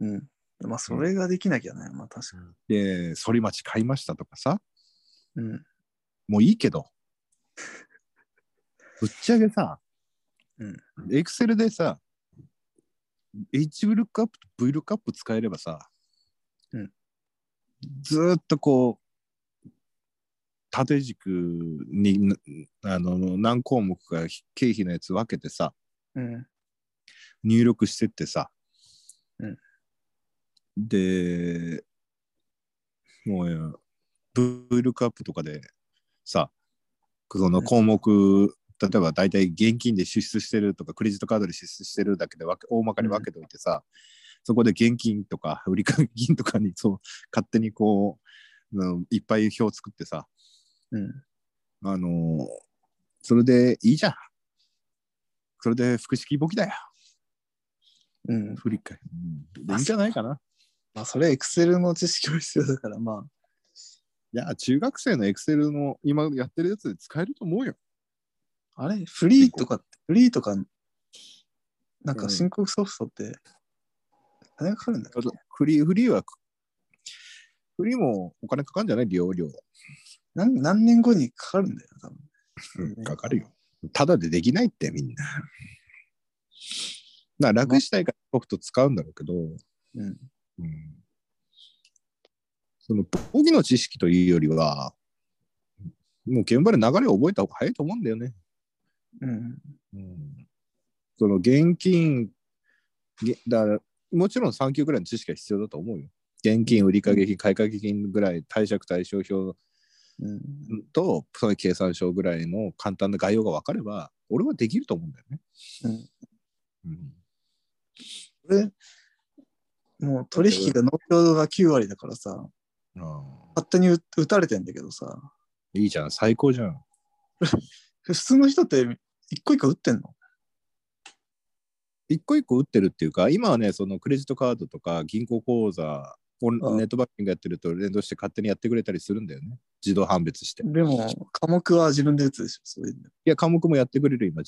[0.00, 0.28] うん。
[0.60, 1.90] まあ、それができなきゃね。
[1.90, 2.36] まあ、確か
[2.68, 2.74] に。
[2.74, 4.60] で、反町買いましたとかさ、
[5.36, 5.64] うん。
[6.28, 6.86] もういいけど、
[9.00, 9.80] ぶっちゃけさ、
[10.58, 10.76] うん
[11.12, 12.00] エクセルでさ、
[13.52, 15.90] H ルックアップと V ルックアップ使えればさ、
[16.72, 16.92] うん
[18.00, 18.98] ずーっとこ
[19.64, 19.70] う、
[20.70, 21.28] 縦軸
[21.88, 22.36] にな
[22.82, 25.74] あの何項目か経費のやつ分けてさ、
[26.14, 26.46] うん。
[27.44, 28.50] 入力してってさ、
[29.38, 29.58] うん
[30.76, 31.84] で、
[33.24, 33.80] もうよ、
[34.34, 35.62] V ルックアップとかで
[36.24, 36.50] さ、
[37.32, 43.82] その項目、例えば大体現金で支出してるとか、クレジットカードで支出してるだけで分け大まかに分けておいてさ、
[44.44, 47.00] そこで現金とか売掛金とかにそう
[47.32, 48.18] 勝手にこ
[48.72, 50.26] う、うんいっぱい表を作ってさ、
[50.92, 51.10] うん。
[51.84, 52.46] あのー
[53.22, 54.14] それでいいじゃん。
[55.58, 56.72] それで複式簿記だよ。
[58.28, 58.54] うん。
[58.54, 59.10] 振り返り。
[59.12, 60.38] うんでいいんじゃないかな。
[60.96, 63.24] まあ、それ、エクセルの知識も必要だから、まあ、
[64.32, 67.76] いや、中学生のエクセルの今やってるやつで使えると思うよ。
[68.76, 69.04] あれ？
[69.04, 70.66] フリーとかって、フリーとか、なん
[72.06, 73.34] うんか申告ソフトって、
[74.56, 75.20] 金がかかるんだっけ？
[75.50, 76.24] フリー、フリーは、
[77.76, 79.06] フリーもお金かかるんじゃない？
[79.06, 79.50] 利用料。
[80.34, 82.18] 何何年後にかかるんだよ、多分。
[82.96, 83.52] うん、かかるよ。
[83.92, 85.24] ただでできないってみんな。
[87.38, 90.16] な楽したいからソフト使うんだろうけど、うん。
[90.58, 90.94] うん、
[92.78, 94.94] その簿記の知識というよりは、
[96.26, 98.34] もう現場で流れを覚えた方が早いと思うんだよね。
[99.20, 99.58] うん。
[99.94, 100.48] うん、
[101.18, 102.30] その現金、
[103.22, 103.78] げだから
[104.12, 106.08] もちろん3級ぐらいの知識は必要だと思うよ。
[106.44, 109.58] 現金、売掛金、買掛金ぐらい、貸借対照表
[110.18, 110.84] うん。
[110.92, 115.40] と、そういう計算書ぐらいの簡単な概要が分かれば、俺はできると思うんだよね。
[115.84, 115.92] うん。
[116.90, 117.12] うん、
[118.42, 118.70] これ、
[119.98, 122.46] もう取引が農協が9割だからさ、
[122.98, 123.22] あ
[123.54, 126.80] 勝手に打打たれてんだけどさ、ーいいじゃん、最高じゃん。
[128.02, 128.98] 普通の人って
[129.30, 130.14] 一個一個打ってんの？
[132.08, 139.58] 一個一個打ってるっていうか、今はね、そのクレジットカードとか銀行口座、ネットバッキングやってると連動して勝手にやってくれたりするんだよね。
[139.84, 140.62] 自動判別して。
[140.62, 143.10] いでも、科目は自分で打つでしょ、そういうの。
[143.24, 144.42] や、科目もやってくれる、今。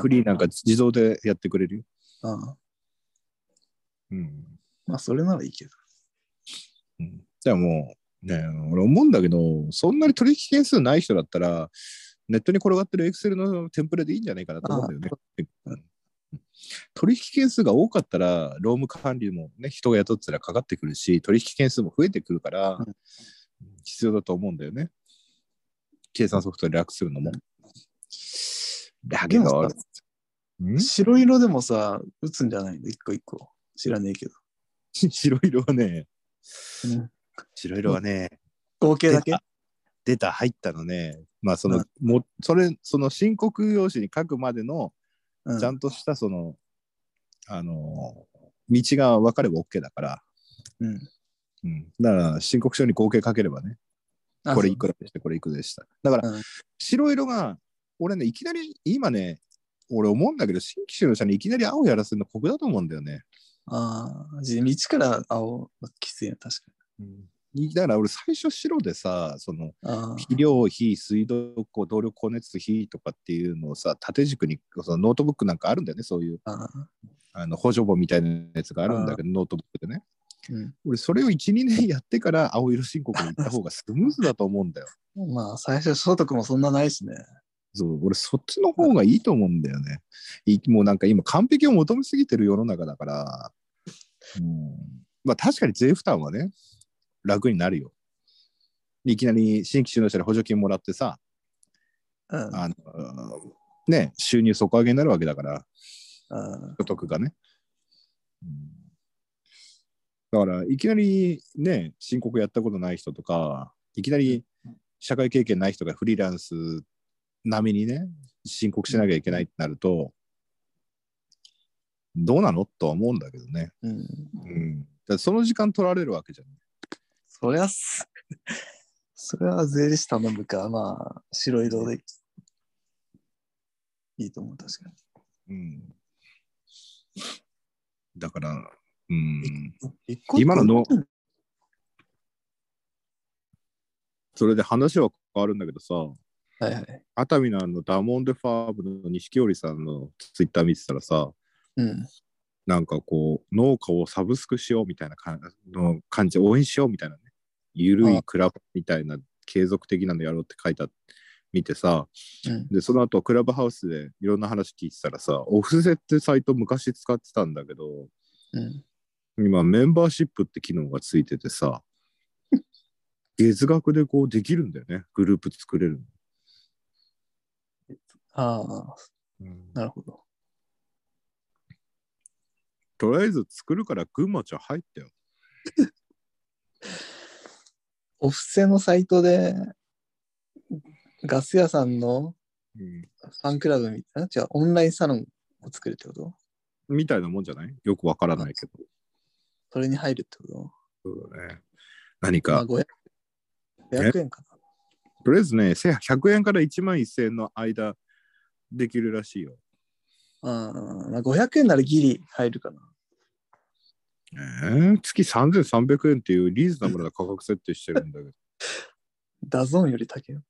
[0.00, 1.82] フリーなんか自動でやってくれるよ。
[2.22, 2.56] ああ
[4.12, 4.59] うん。
[4.90, 5.70] まあ、それならいいけど。
[7.00, 11.70] うん、でももう、ね、俺思うんだけど、そんなに取引件数ない人だったら、
[12.28, 15.46] ネットに転がってるエクセルのテンプレでいいんじゃないかなと思うんだよね。
[15.66, 15.84] うん
[16.94, 22.94] 取引件数が多かったら、労務管理もね、人が雇ってたらかかってくるし、取引件数も増えてくるから、うん
[23.84, 24.90] 必要だと思うんだよね。
[26.14, 27.30] 計算ソフトで楽するのも。
[29.04, 29.68] だけど
[30.78, 32.88] 白色でもさ、打つんじゃないの？
[32.88, 33.50] 一個一個。
[33.76, 34.32] 知らねえけど。
[35.10, 36.06] 白色はね、
[36.84, 37.10] うん。
[37.54, 38.28] 白色はね、
[38.80, 39.32] 合計だけ？
[40.04, 40.32] 出た。
[40.32, 44.92] 入ったのね、まあその、もそれ、その申告用紙に書くまでの、
[45.44, 46.56] うちゃんとしたその、
[47.46, 48.26] あの、
[48.68, 50.22] 道が分かれば OK だから、
[50.80, 51.00] うん。
[51.64, 51.92] うん。
[52.00, 53.78] だから申告書に合計書ければね、
[54.44, 55.86] あこれいくらでした、これいくらでした？
[56.02, 56.42] だから、うん。
[56.78, 57.58] 白色が、
[57.98, 59.40] 俺ね、いきなり、今ね、
[59.90, 63.22] 俺思うんだけど、新規就農者にいきなり青やらせるの酷だと思うんだよね。
[63.66, 66.72] ああ、地道から青はきついな、確か
[67.74, 69.72] だから俺最初白でさ、その、
[70.16, 80.04] 肥料費、水道光、動力光熱費とかっていうのをさ、縦軸にそのノートブックなんかあるんだよね、そういうあ、の補助簿みたいなやつがあるんだけど、ノートブックでね。
[80.50, 80.74] うん。
[80.84, 84.86] 俺、それを1、2年やってから青色申告に行った方がスムーズだと思うんだよ。
[85.16, 87.14] まあ、最初所得もそんなないしね。
[87.72, 90.00] そう俺、そっちの方がいいと思うんだよね。
[90.44, 93.52] いもうなんか今、完璧を求めすぎてる世の中だから、
[94.38, 94.70] うん、
[95.24, 96.50] まあ確かに税負担はね、
[97.24, 97.92] 楽になるよ。
[99.04, 101.18] いきなり新規就農者で補助金もらってさ、
[102.28, 102.54] うん。
[102.54, 102.74] ああの
[103.88, 105.64] ね、収入底上げになるわけだから、
[106.30, 107.34] あ所得がね。
[108.42, 108.80] うん
[110.32, 114.44] だから、いきなりね、申告やったことない人とか、いきなり
[115.00, 116.54] 社会経験ない人がフリーランス
[117.44, 118.08] 並みにね、
[118.44, 120.12] 申告しなきゃいけないってなると、
[122.16, 122.64] どうなの？
[122.64, 123.72] とは思うんだけどね。
[123.82, 124.06] うん。
[125.08, 126.46] うん、その時間取られるわけじゃん。
[127.28, 128.06] そりゃす、
[129.14, 132.02] それは税理士頼むか、まあ、白色で。
[134.18, 134.90] いいと思う、確か
[135.48, 135.94] うん、
[138.18, 138.70] だから、
[139.08, 139.74] うん、
[140.36, 140.84] 今のの
[144.34, 145.94] それで話は変わるんだけどさ、
[146.60, 147.02] はいはい。
[147.14, 151.30] 熱海のあのダモンデファームの錦織さんのツイッター見てたらさ、
[151.76, 152.06] うん。
[152.66, 155.40] なんかこう、農家をサブスクしようみたいな感
[155.72, 157.22] の感じ、応援しようみたいなね、
[157.72, 160.86] ゆるいクラブみたいな継続的なのやろうって書いた
[161.52, 162.06] 見てさ、
[162.46, 162.68] うん。
[162.68, 168.06] で、その後クラブハウスでいろんな話聞いてたらさ、オフセってサイト昔使ってたんだけど、
[168.52, 168.84] うん。
[169.38, 171.82] 今メンバーシップって機能がついててさ、
[173.38, 176.00] 月額でこうできるんだよね、グループ作れる
[178.32, 178.96] ああ、の。
[179.74, 180.20] なるほど。
[182.98, 185.08] とりあえず作るから群馬ちゃん入ったよ。
[188.20, 189.54] お布施のサイトで、
[191.24, 192.34] ガス屋さんの
[192.78, 195.26] うんファンクラブみたいな、違う、オンラインサロン
[195.62, 196.34] を作るってこと？
[196.88, 197.74] みたいなもんじゃない？
[197.84, 198.72] よくわからないけど。
[199.72, 200.72] それに入るってこと？
[201.04, 201.62] そうだね。
[202.20, 202.86] 何まあ、か、500
[203.90, 204.58] 500円かな。
[205.24, 207.96] とりあえずね、100円から1万1000円の間
[208.72, 209.56] できるらしいよ。
[210.42, 212.80] ああ、まあ、500円ならギリ入るかな。
[214.32, 218.32] えー、月3300円っていうリーズナブルな価格設定してるんだけど。
[219.48, 220.42] ダゾーンより高いよ。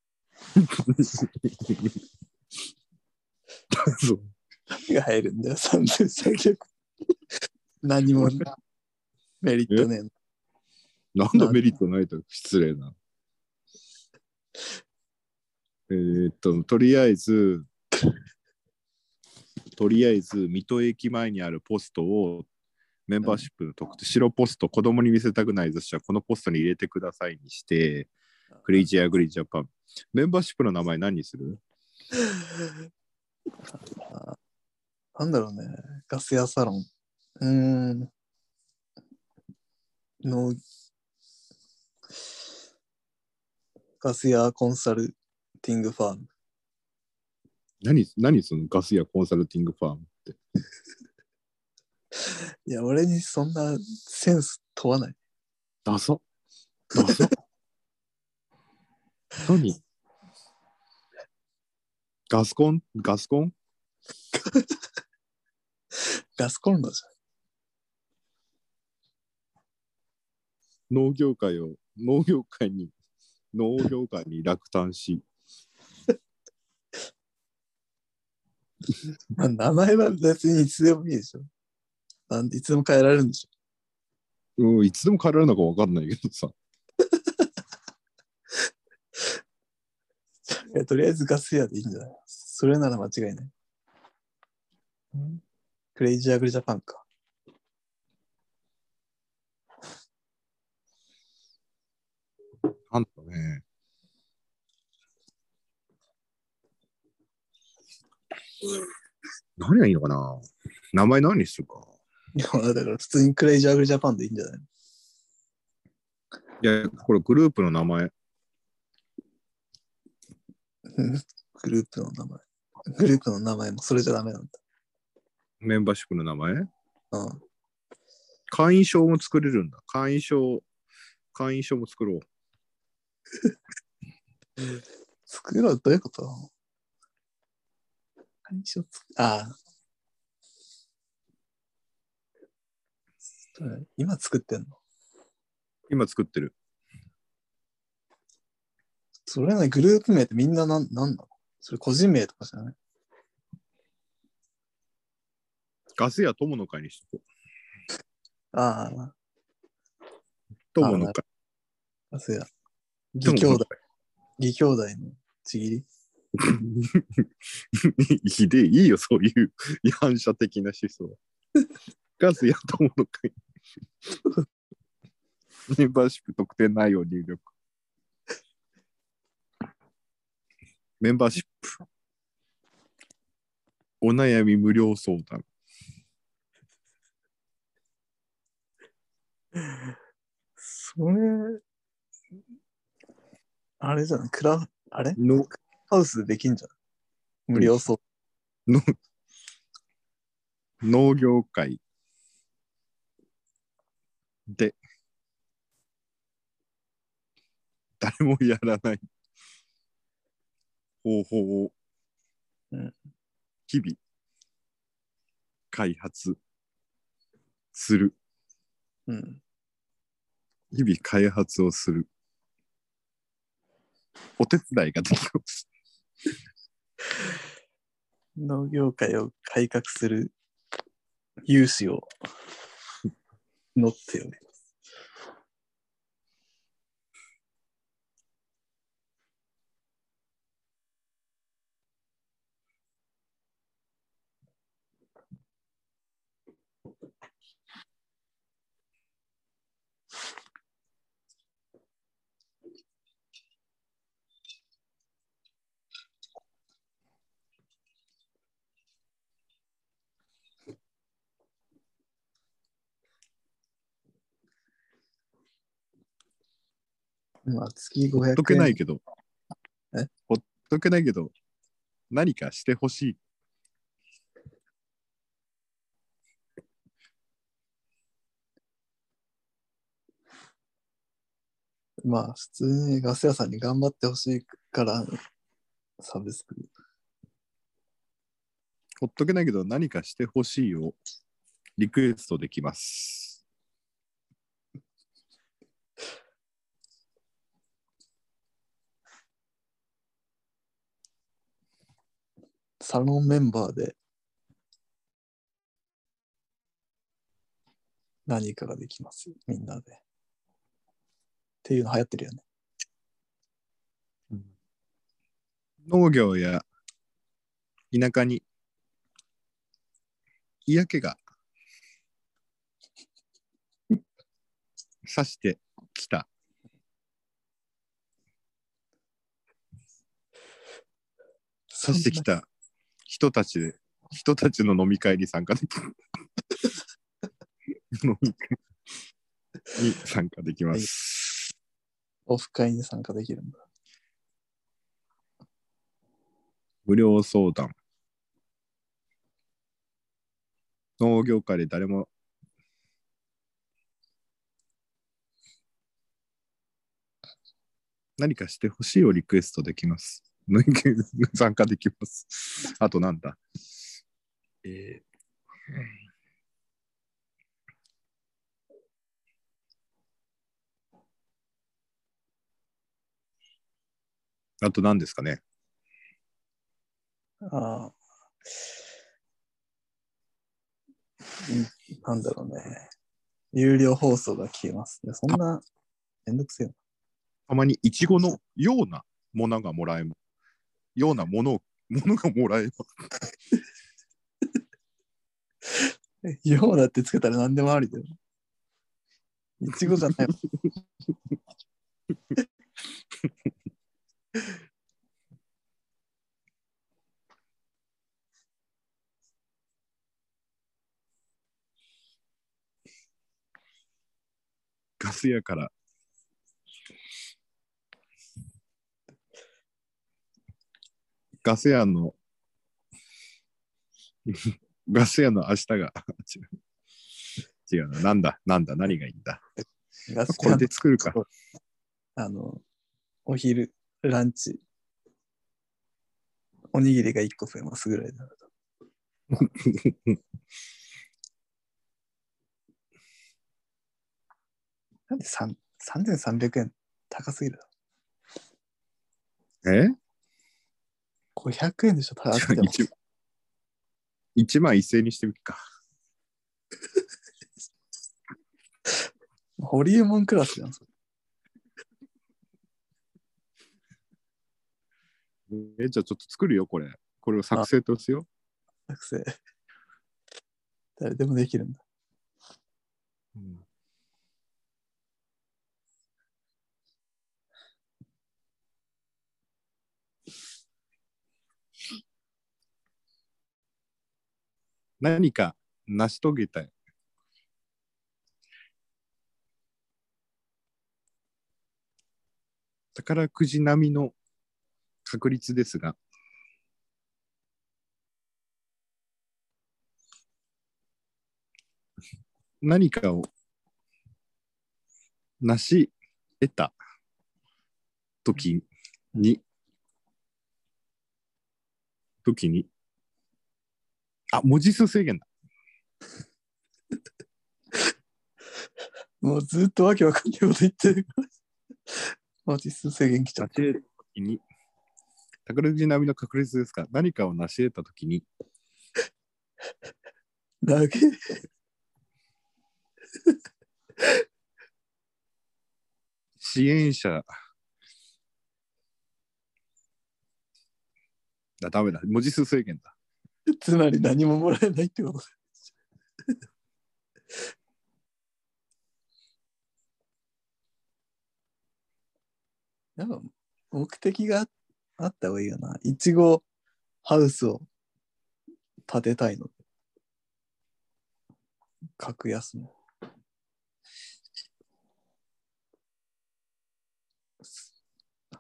[3.99, 4.21] そう
[4.69, 6.57] 何が入るんだよ、3300。
[7.83, 8.29] 何も
[9.41, 10.11] メリットねえの。
[11.15, 12.95] なんだメリットないと失礼な。
[15.91, 17.65] えーっと、とりあえず、
[19.77, 22.45] とりあえず、水戸駅前にあるポストを
[23.07, 28.09] メンバーシップの特定、白ポスト、子供に見せたくないとしたら、このポストに入れてくださいにして、
[28.63, 29.71] クレイジーアグリージャパン。
[30.13, 31.59] メンバーシップの名前何にする？
[34.13, 34.39] あ
[35.19, 35.67] なんだろうね。
[36.09, 36.87] ガス屋サロン。
[37.41, 38.13] うーん。
[40.23, 40.55] の、
[44.01, 45.15] ガス屋コンサル
[45.63, 46.30] ティングファーム。
[47.83, 50.37] 何、何そのガスやコンサルティングファームって。
[52.67, 53.77] いや、俺にそんな
[54.07, 55.15] センス問わない。
[55.85, 56.17] ダサ。
[56.95, 57.29] ダサ。
[59.49, 59.83] 何？
[62.29, 62.83] ガスコン？
[62.97, 63.53] ガスコン？
[66.37, 67.03] ガスコンロじ
[70.91, 72.91] 農業界を、農業界に、
[73.55, 76.21] 農業界に落胆し、ゃん。
[79.37, 81.43] まあ、名前は別にいつでもいいでしょ。
[82.29, 83.51] なんでいつでも変えられるんでしょ。
[84.79, 86.49] うん、いつでも変えられるのか分かんないけどさ。
[90.75, 92.11] いやとりあえずガス屋でいいんじゃない？
[92.27, 93.51] それなら間違いない。
[95.95, 97.05] クレイジーアグリジャパンか。
[102.93, 103.65] なんだね。
[109.59, 110.41] 何がいいのかな？
[110.93, 111.81] 名前何にするか？
[112.35, 114.61] いや、だから普通にクレイジーアグリジャパンでいいんじゃない
[116.63, 118.05] いや、これグループの名前。
[118.05, 118.13] う
[121.03, 121.13] ん
[121.63, 122.39] グループの名前。
[122.99, 124.49] グループの名前もそれじゃダメなんだ。
[125.61, 126.53] メンバーシップの名前？
[126.55, 126.69] うん。
[128.53, 129.81] 会員証も作れるんだ。
[129.87, 130.63] 会員証、
[131.33, 132.21] 会員証も作ろう。
[135.25, 136.51] 作ろうどういうこと？
[138.65, 138.85] つ
[139.17, 139.57] ああ。
[143.97, 144.67] 今作ってんの？
[145.91, 146.55] 今作ってる。
[149.27, 151.29] それはね、グループ名ってみんななんなんなの？
[151.61, 152.75] それ個人名とかじゃない？
[155.97, 157.23] ガスや友の会にしとこ
[158.55, 158.59] う。
[158.59, 159.15] ああ、
[160.73, 161.23] 友の会。
[162.13, 162.47] あそうや。
[163.15, 163.67] 義兄弟、
[164.39, 165.13] 義兄弟の
[165.45, 165.85] ちぎり？
[168.25, 169.53] ひでえ、いいよ、そういう
[169.83, 171.19] 違反者的な思想。
[172.19, 173.33] ガスや友の会。
[175.77, 177.41] メンバーシップ特典内容入力。
[181.01, 181.85] メンバーシップ。
[184.01, 185.45] お悩み無料相談。
[190.57, 191.61] それ、
[193.79, 195.15] あれじゃないクラ、あれ？
[195.17, 195.47] の
[195.91, 196.71] ハウスでできんじゃん。
[197.53, 198.01] 無料そう。
[198.73, 198.81] の
[200.83, 201.81] 農業界。
[204.47, 204.77] で。
[207.99, 209.01] 誰もやらない。
[211.03, 211.73] 方法を。
[212.71, 212.95] うん。
[213.67, 213.97] 日々
[215.71, 216.39] 開発
[217.73, 218.15] する。
[219.09, 219.43] うん。
[220.71, 222.09] 日々開発をする。
[224.39, 225.70] お手伝いができます
[228.37, 230.33] 農業界を改革する
[231.45, 232.07] 融資を
[233.77, 234.39] 乗ってよね。
[267.55, 268.21] まあ、月500円。
[268.25, 269.01] ほっとけないけど
[269.97, 270.07] え？
[270.29, 271.31] ほっとけないけど
[272.11, 273.17] 何かしてほしい
[282.03, 284.43] まあ、普通にガス屋さんに頑張ってほしい
[284.73, 285.05] から、
[286.01, 286.57] サブスク。
[288.99, 290.95] ほっとけないけど何かしてほしいを
[291.77, 293.30] リクエストできます。
[302.91, 303.95] サロンメンバーで
[308.27, 309.93] 何かができますみんなで。
[309.93, 309.97] っ
[311.63, 312.43] ていうの流行ってるよね。
[314.33, 314.45] うん、
[315.87, 316.63] 農業や
[317.93, 318.43] 田舎に
[320.67, 321.17] 嫌気が
[325.07, 325.61] さして
[325.95, 326.27] きた。
[331.69, 332.43] さしてきた
[333.21, 333.79] 人たちで、
[334.11, 335.95] 人たちの飲み会に参加できる。
[338.03, 338.49] 飲み会
[339.85, 341.51] に参加できます。
[342.25, 343.59] オフ会に参加できるんだ。
[346.87, 347.77] 無料相談。
[350.99, 352.09] 農業界で誰も
[358.17, 360.30] 何かしてほしいをリクエストできます。
[361.35, 362.75] 参加できます。
[362.81, 363.37] あとなんだ？
[364.65, 365.03] えー
[374.63, 375.43] あと何ですかね？
[377.41, 377.93] ああ。
[381.51, 381.67] うん
[382.03, 382.89] なんだろうね。
[383.53, 385.13] 有料放送が消えますね。
[385.15, 385.61] そんな、
[386.27, 386.75] めんどくせえな。
[387.49, 390.20] たまにイチゴのようなものがもらえます。
[391.01, 392.71] ようなものを、 ものがもらえま
[396.23, 396.41] す。
[396.45, 398.05] ようだってつけたら何でもありだよ。
[399.63, 400.29] いちごじゃない。
[414.99, 415.71] ガス屋から。
[421.51, 422.15] ガス屋の、
[424.89, 425.93] ガス屋の明日が、
[426.37, 426.49] 違う。
[427.73, 428.01] 違うな。
[428.01, 429.43] なんだ、なんだ、何がいいんだ。
[430.11, 431.13] ガスこれで作るか。
[432.15, 432.63] あの、
[433.25, 434.61] お昼、ランチ、
[436.73, 438.29] おにぎりが1個増えますぐらいだ。
[445.09, 446.73] なんで3 3300円
[447.09, 447.59] 高すぎる
[449.65, 449.89] だえ？
[449.89, 449.97] ろ。
[451.37, 452.63] 500円でしょ、高くても。
[454.37, 455.59] 1, 万1000円にしてみるか。
[459.61, 460.91] ホリエモンクラスじゃん、それ。
[465.81, 466.95] え、じゃあちょっと作るよ、これ。
[467.21, 468.27] これを作成とすよ。
[468.89, 469.25] 学生。
[470.99, 471.79] 誰でもできるんだ。
[473.37, 473.70] うん
[485.01, 486.71] 何か成し遂げたい。
[492.95, 494.13] 宝くじ並みの
[495.05, 495.97] 確率ですが、
[502.61, 503.23] 何かを
[505.41, 505.91] 成し
[506.41, 506.73] 得た
[508.23, 508.63] 時
[509.15, 509.41] に、
[512.23, 512.67] 時に、
[514.33, 515.27] あ、文字数制限だ。
[519.21, 521.29] もうずっとわけわかんないこと言ってるから。
[522.47, 523.63] マジ数制限来ちゃった。
[523.63, 524.41] に、
[525.45, 528.25] 宝くじ並みの確率ですが、何かを成し得た時に、
[530.67, 530.89] 投げ
[536.39, 537.25] 支援者、
[541.65, 542.01] あ、ダメだ。
[542.05, 542.95] 文字数制限だ。
[543.59, 545.25] つまり何ももらえないってことだ。
[552.97, 553.21] なんか
[553.71, 554.47] 目的が
[554.99, 555.79] あった方がいいよな。
[555.83, 556.43] いちご
[557.03, 557.63] ハウスを
[558.87, 559.47] 建てたいの。
[561.97, 562.71] 格安の。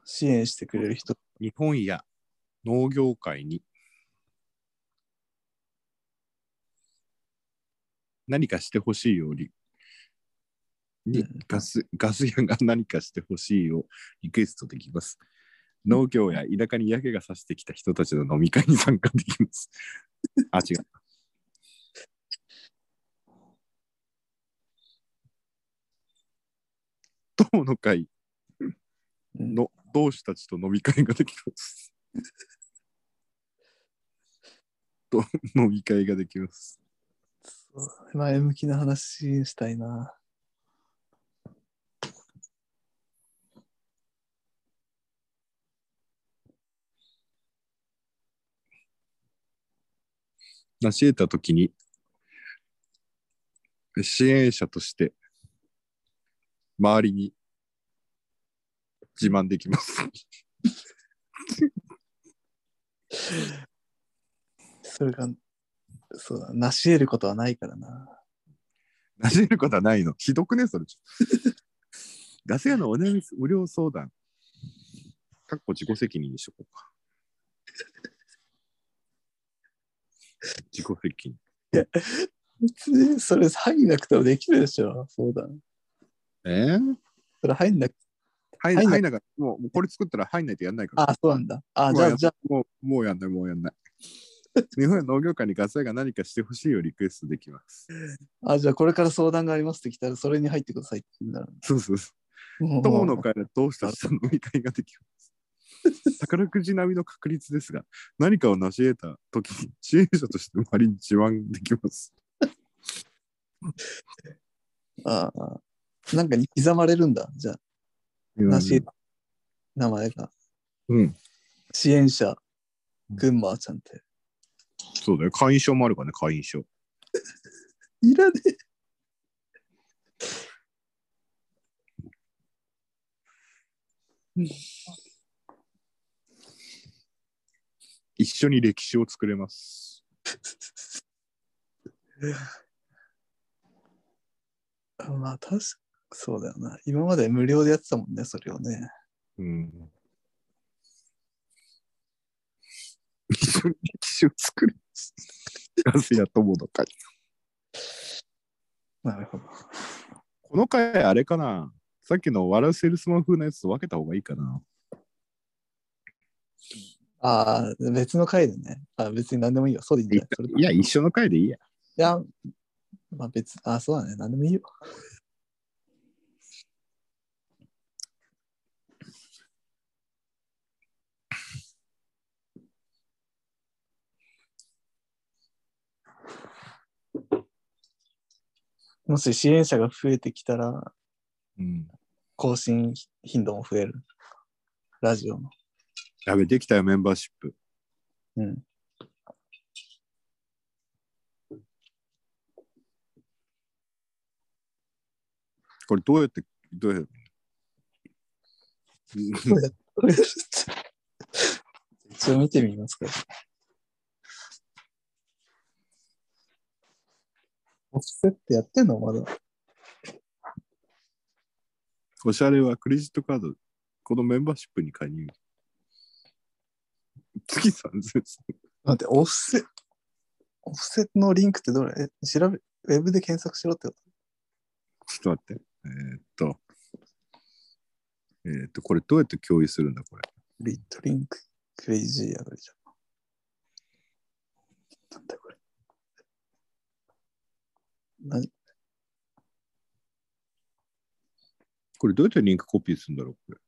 [0.04, 1.16] 支援してくれる人。
[1.40, 2.04] 日本や
[2.64, 3.62] 農業界に
[8.30, 9.50] 何かしてほしいより
[11.06, 13.84] にうんガスガス屋が何かしてほしいを
[14.22, 15.18] リクエストできます。
[15.86, 19.70] 農業や田舎に焼けがさしてきた人たちの飲み会に参加できます。
[20.52, 20.86] あ、違う。
[27.36, 28.06] 党の会
[28.60, 28.66] う
[29.42, 31.92] んの同志たちと飲み会ができます。
[35.10, 35.24] と
[35.56, 36.80] 飲み会ができます。
[37.72, 37.80] そ
[38.12, 40.14] う前向きな話したいな。
[50.82, 51.72] 成し得たときに、
[54.02, 55.12] 支援者として、
[56.78, 57.34] 周りに
[59.20, 60.02] 自慢できます。
[64.82, 65.28] それが、
[66.14, 68.08] そうだ、成し得ることはないからな。
[69.18, 70.14] なじることはないの？
[70.18, 70.84] ひどくね、それ。
[72.46, 74.10] ガス屋のお悩み無料相談。
[75.46, 76.90] かっこ自己責任にしとこうか。
[80.72, 81.86] 自己責任。
[82.60, 85.46] 別にそれ入んなくてもできるでしょ、そうだ。
[86.44, 86.76] え？
[86.76, 86.96] ー、
[87.42, 87.94] それ入んなく
[88.58, 91.10] 入入んな入んなかったもうこれ作ったら入んないとやんないから。
[91.10, 91.62] あ、そうなんだ。
[91.74, 93.74] あ、じゃあ、じゃあ、もうもうやんない、もうやんない。
[94.76, 97.88] 日本農業界にガス屋が何かしてほしいをリクエストできます。
[98.42, 102.12] あ、じゃあこれから相談がありますって来たら、それに入ってくださいって言うんだろそうそうそ
[102.60, 102.78] う。
[102.78, 102.82] う。
[102.82, 105.32] 友の会で通した人飲み会ができます？
[106.20, 107.84] 宝くじ並みの確率ですが、
[108.18, 112.14] 何かを成し得た時に支援者として周りに自慢できます。
[115.04, 115.60] ああ、
[116.14, 117.30] なんかに刻まれるんだ。
[117.36, 117.60] じゃあ、
[118.36, 118.82] なし、
[119.76, 120.30] 名前が。
[120.88, 121.16] うん。
[121.72, 122.36] 支援者、
[123.10, 124.02] 群馬ちゃんって。
[125.10, 125.32] そうだよ。
[125.32, 126.64] 会員証もあるからね、会員証。
[128.00, 128.56] いらねえ。
[138.16, 140.04] 一緒に歴史を作れます。
[144.98, 145.64] まあ、確か
[146.12, 146.78] そうだよな。
[146.84, 148.88] 今まで無料でやってたもんね、それをね。
[149.38, 149.90] うん。
[153.40, 155.14] 一緒に歴史を作れます。
[155.84, 156.86] ガスや友の会。
[159.02, 159.44] なるほど。
[160.42, 161.72] この回あれかな？
[162.02, 164.60] さっきの笑うセールスマン風のやつと分けた方がいいかな
[167.20, 168.80] ああ、別の回でね。
[168.96, 169.82] あ別に何でもいいよ。
[169.82, 171.56] そうでいいんじゃないいや、一緒の回でいいや。
[171.56, 171.60] い
[172.00, 172.18] や、
[173.16, 174.16] まあ別、あそうだね。
[174.16, 174.60] 何でもいいよ。
[189.10, 190.92] もし支援者が増えてきたら、
[191.58, 191.88] うん。
[192.36, 192.94] 更新
[193.24, 194.04] 頻度も増える。
[195.00, 195.50] ラジオの。
[196.26, 197.52] やべ、できたよ、メンバーシップ。
[198.36, 198.62] うん。
[205.88, 207.08] これどうやって、どうやって？
[212.10, 213.06] 一応見てみますか。
[217.92, 218.98] オフセってやってんの？
[218.98, 219.24] まだ。
[222.24, 223.54] おしゃれはクレジットカード、
[224.02, 225.26] このメンバーシップに加入。
[227.46, 228.22] 月3000
[228.84, 229.62] 待って、オフセ、
[230.62, 231.94] オフセのリンクってどれ？
[232.22, 233.94] え調べ、ウェブで検索しろってこ
[235.06, 235.62] ちょっと待って。
[235.86, 236.60] えーっと。
[238.44, 240.22] えーっと、これどうやって共有するんだ、これ？
[240.22, 240.30] と
[240.60, 241.38] リットリンク、
[241.76, 242.72] クレイジーやがりじゃ
[245.16, 245.18] ん。
[245.18, 245.36] なんだ
[248.22, 248.40] これ。
[248.40, 248.50] 何？
[251.98, 253.58] これどうやってリンクコピーするんだろう、これ。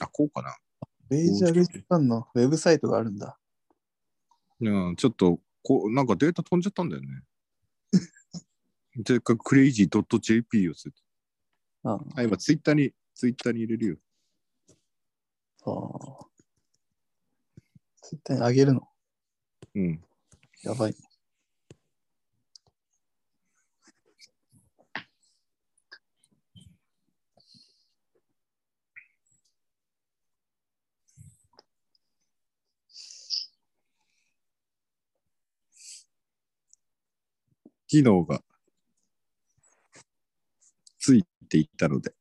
[0.00, 0.56] あ、こうかな。
[1.10, 3.38] レイジャージャパンのウェブサイトがあるんだ。
[4.60, 7.22] うん、ちょっと、こう、なんかデータ飛んじゃったんだよね。
[9.06, 10.94] せっかくクレイジー .jp をする。
[11.84, 13.96] ああ、今、ツイッターに、ツイッターに入れるよ。
[15.64, 15.70] あ。
[15.70, 16.28] ああ。
[18.02, 18.88] 絶対にあげるの？
[19.74, 20.04] うん。
[20.64, 20.98] やばいね。
[37.92, 38.40] 機能が
[40.98, 42.14] ついていったので。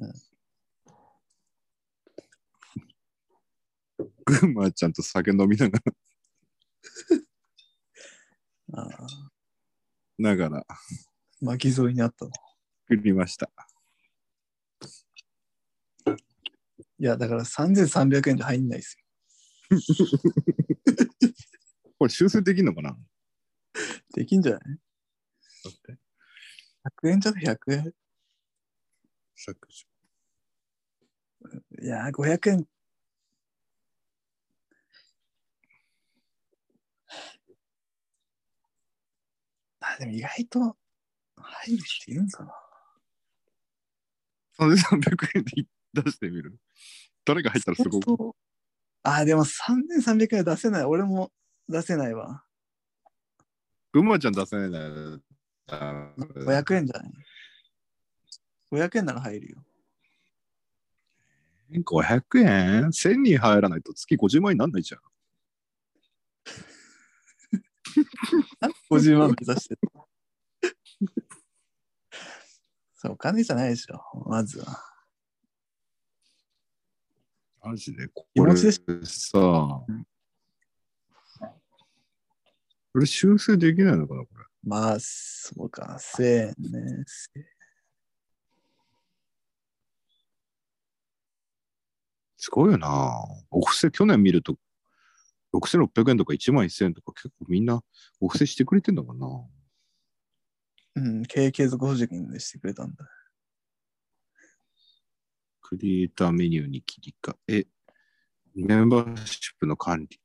[0.00, 0.12] うん
[4.24, 5.92] 群馬ちゃんと酒飲みながら、
[8.74, 9.06] ああ。
[10.16, 10.64] ながら
[11.40, 12.30] 巻き添えにあったの。
[12.88, 13.50] 作りました。
[16.06, 16.12] い
[17.04, 18.96] や、だから3300円じゃ入んないです
[19.70, 19.78] よ。
[21.98, 22.96] これ修正できんのかな？
[24.12, 24.60] できんじゃない
[26.84, 27.94] ?100 円じゃね ?100 円。
[29.34, 29.86] 削除
[31.82, 32.66] いやー、500円。
[39.80, 40.76] あ、でも意外と
[41.36, 42.52] 入る人いるんかな。
[44.58, 45.66] 3300円で
[46.04, 46.56] 出してみる？
[47.24, 48.36] 誰が入ったらすごく。
[49.02, 50.84] あ、でも3300円は出せない。
[50.84, 51.32] 俺も
[51.68, 52.44] 出せないわ。
[53.92, 54.78] 群馬ちゃん出せないな
[55.66, 56.14] ら。
[56.16, 57.12] 500円じゃない
[58.72, 59.62] ?500 円なら入るよ。
[61.70, 65.02] 500円 ?1000 人入らないと月50万円になんないじゃん。
[68.90, 69.80] 50万目指してる。
[72.94, 74.80] そう、お金じゃないでしょ、まずは。
[77.62, 78.70] マジで、これさ、
[82.92, 84.44] これ修正できないのかなこれ。
[84.64, 87.04] まあ、そうか、1000円ね。
[92.36, 94.56] すごいよなお布施、去年見ると、
[95.54, 97.82] 6600円とか1万1000円とか結構みんな
[98.20, 99.26] お布施してくれてんだかな
[100.94, 103.08] うん、経営継続補助金でしてくれたんだ。
[105.60, 107.66] クリエイターメニューに切り替え、
[108.54, 110.21] メンバーシップの管理。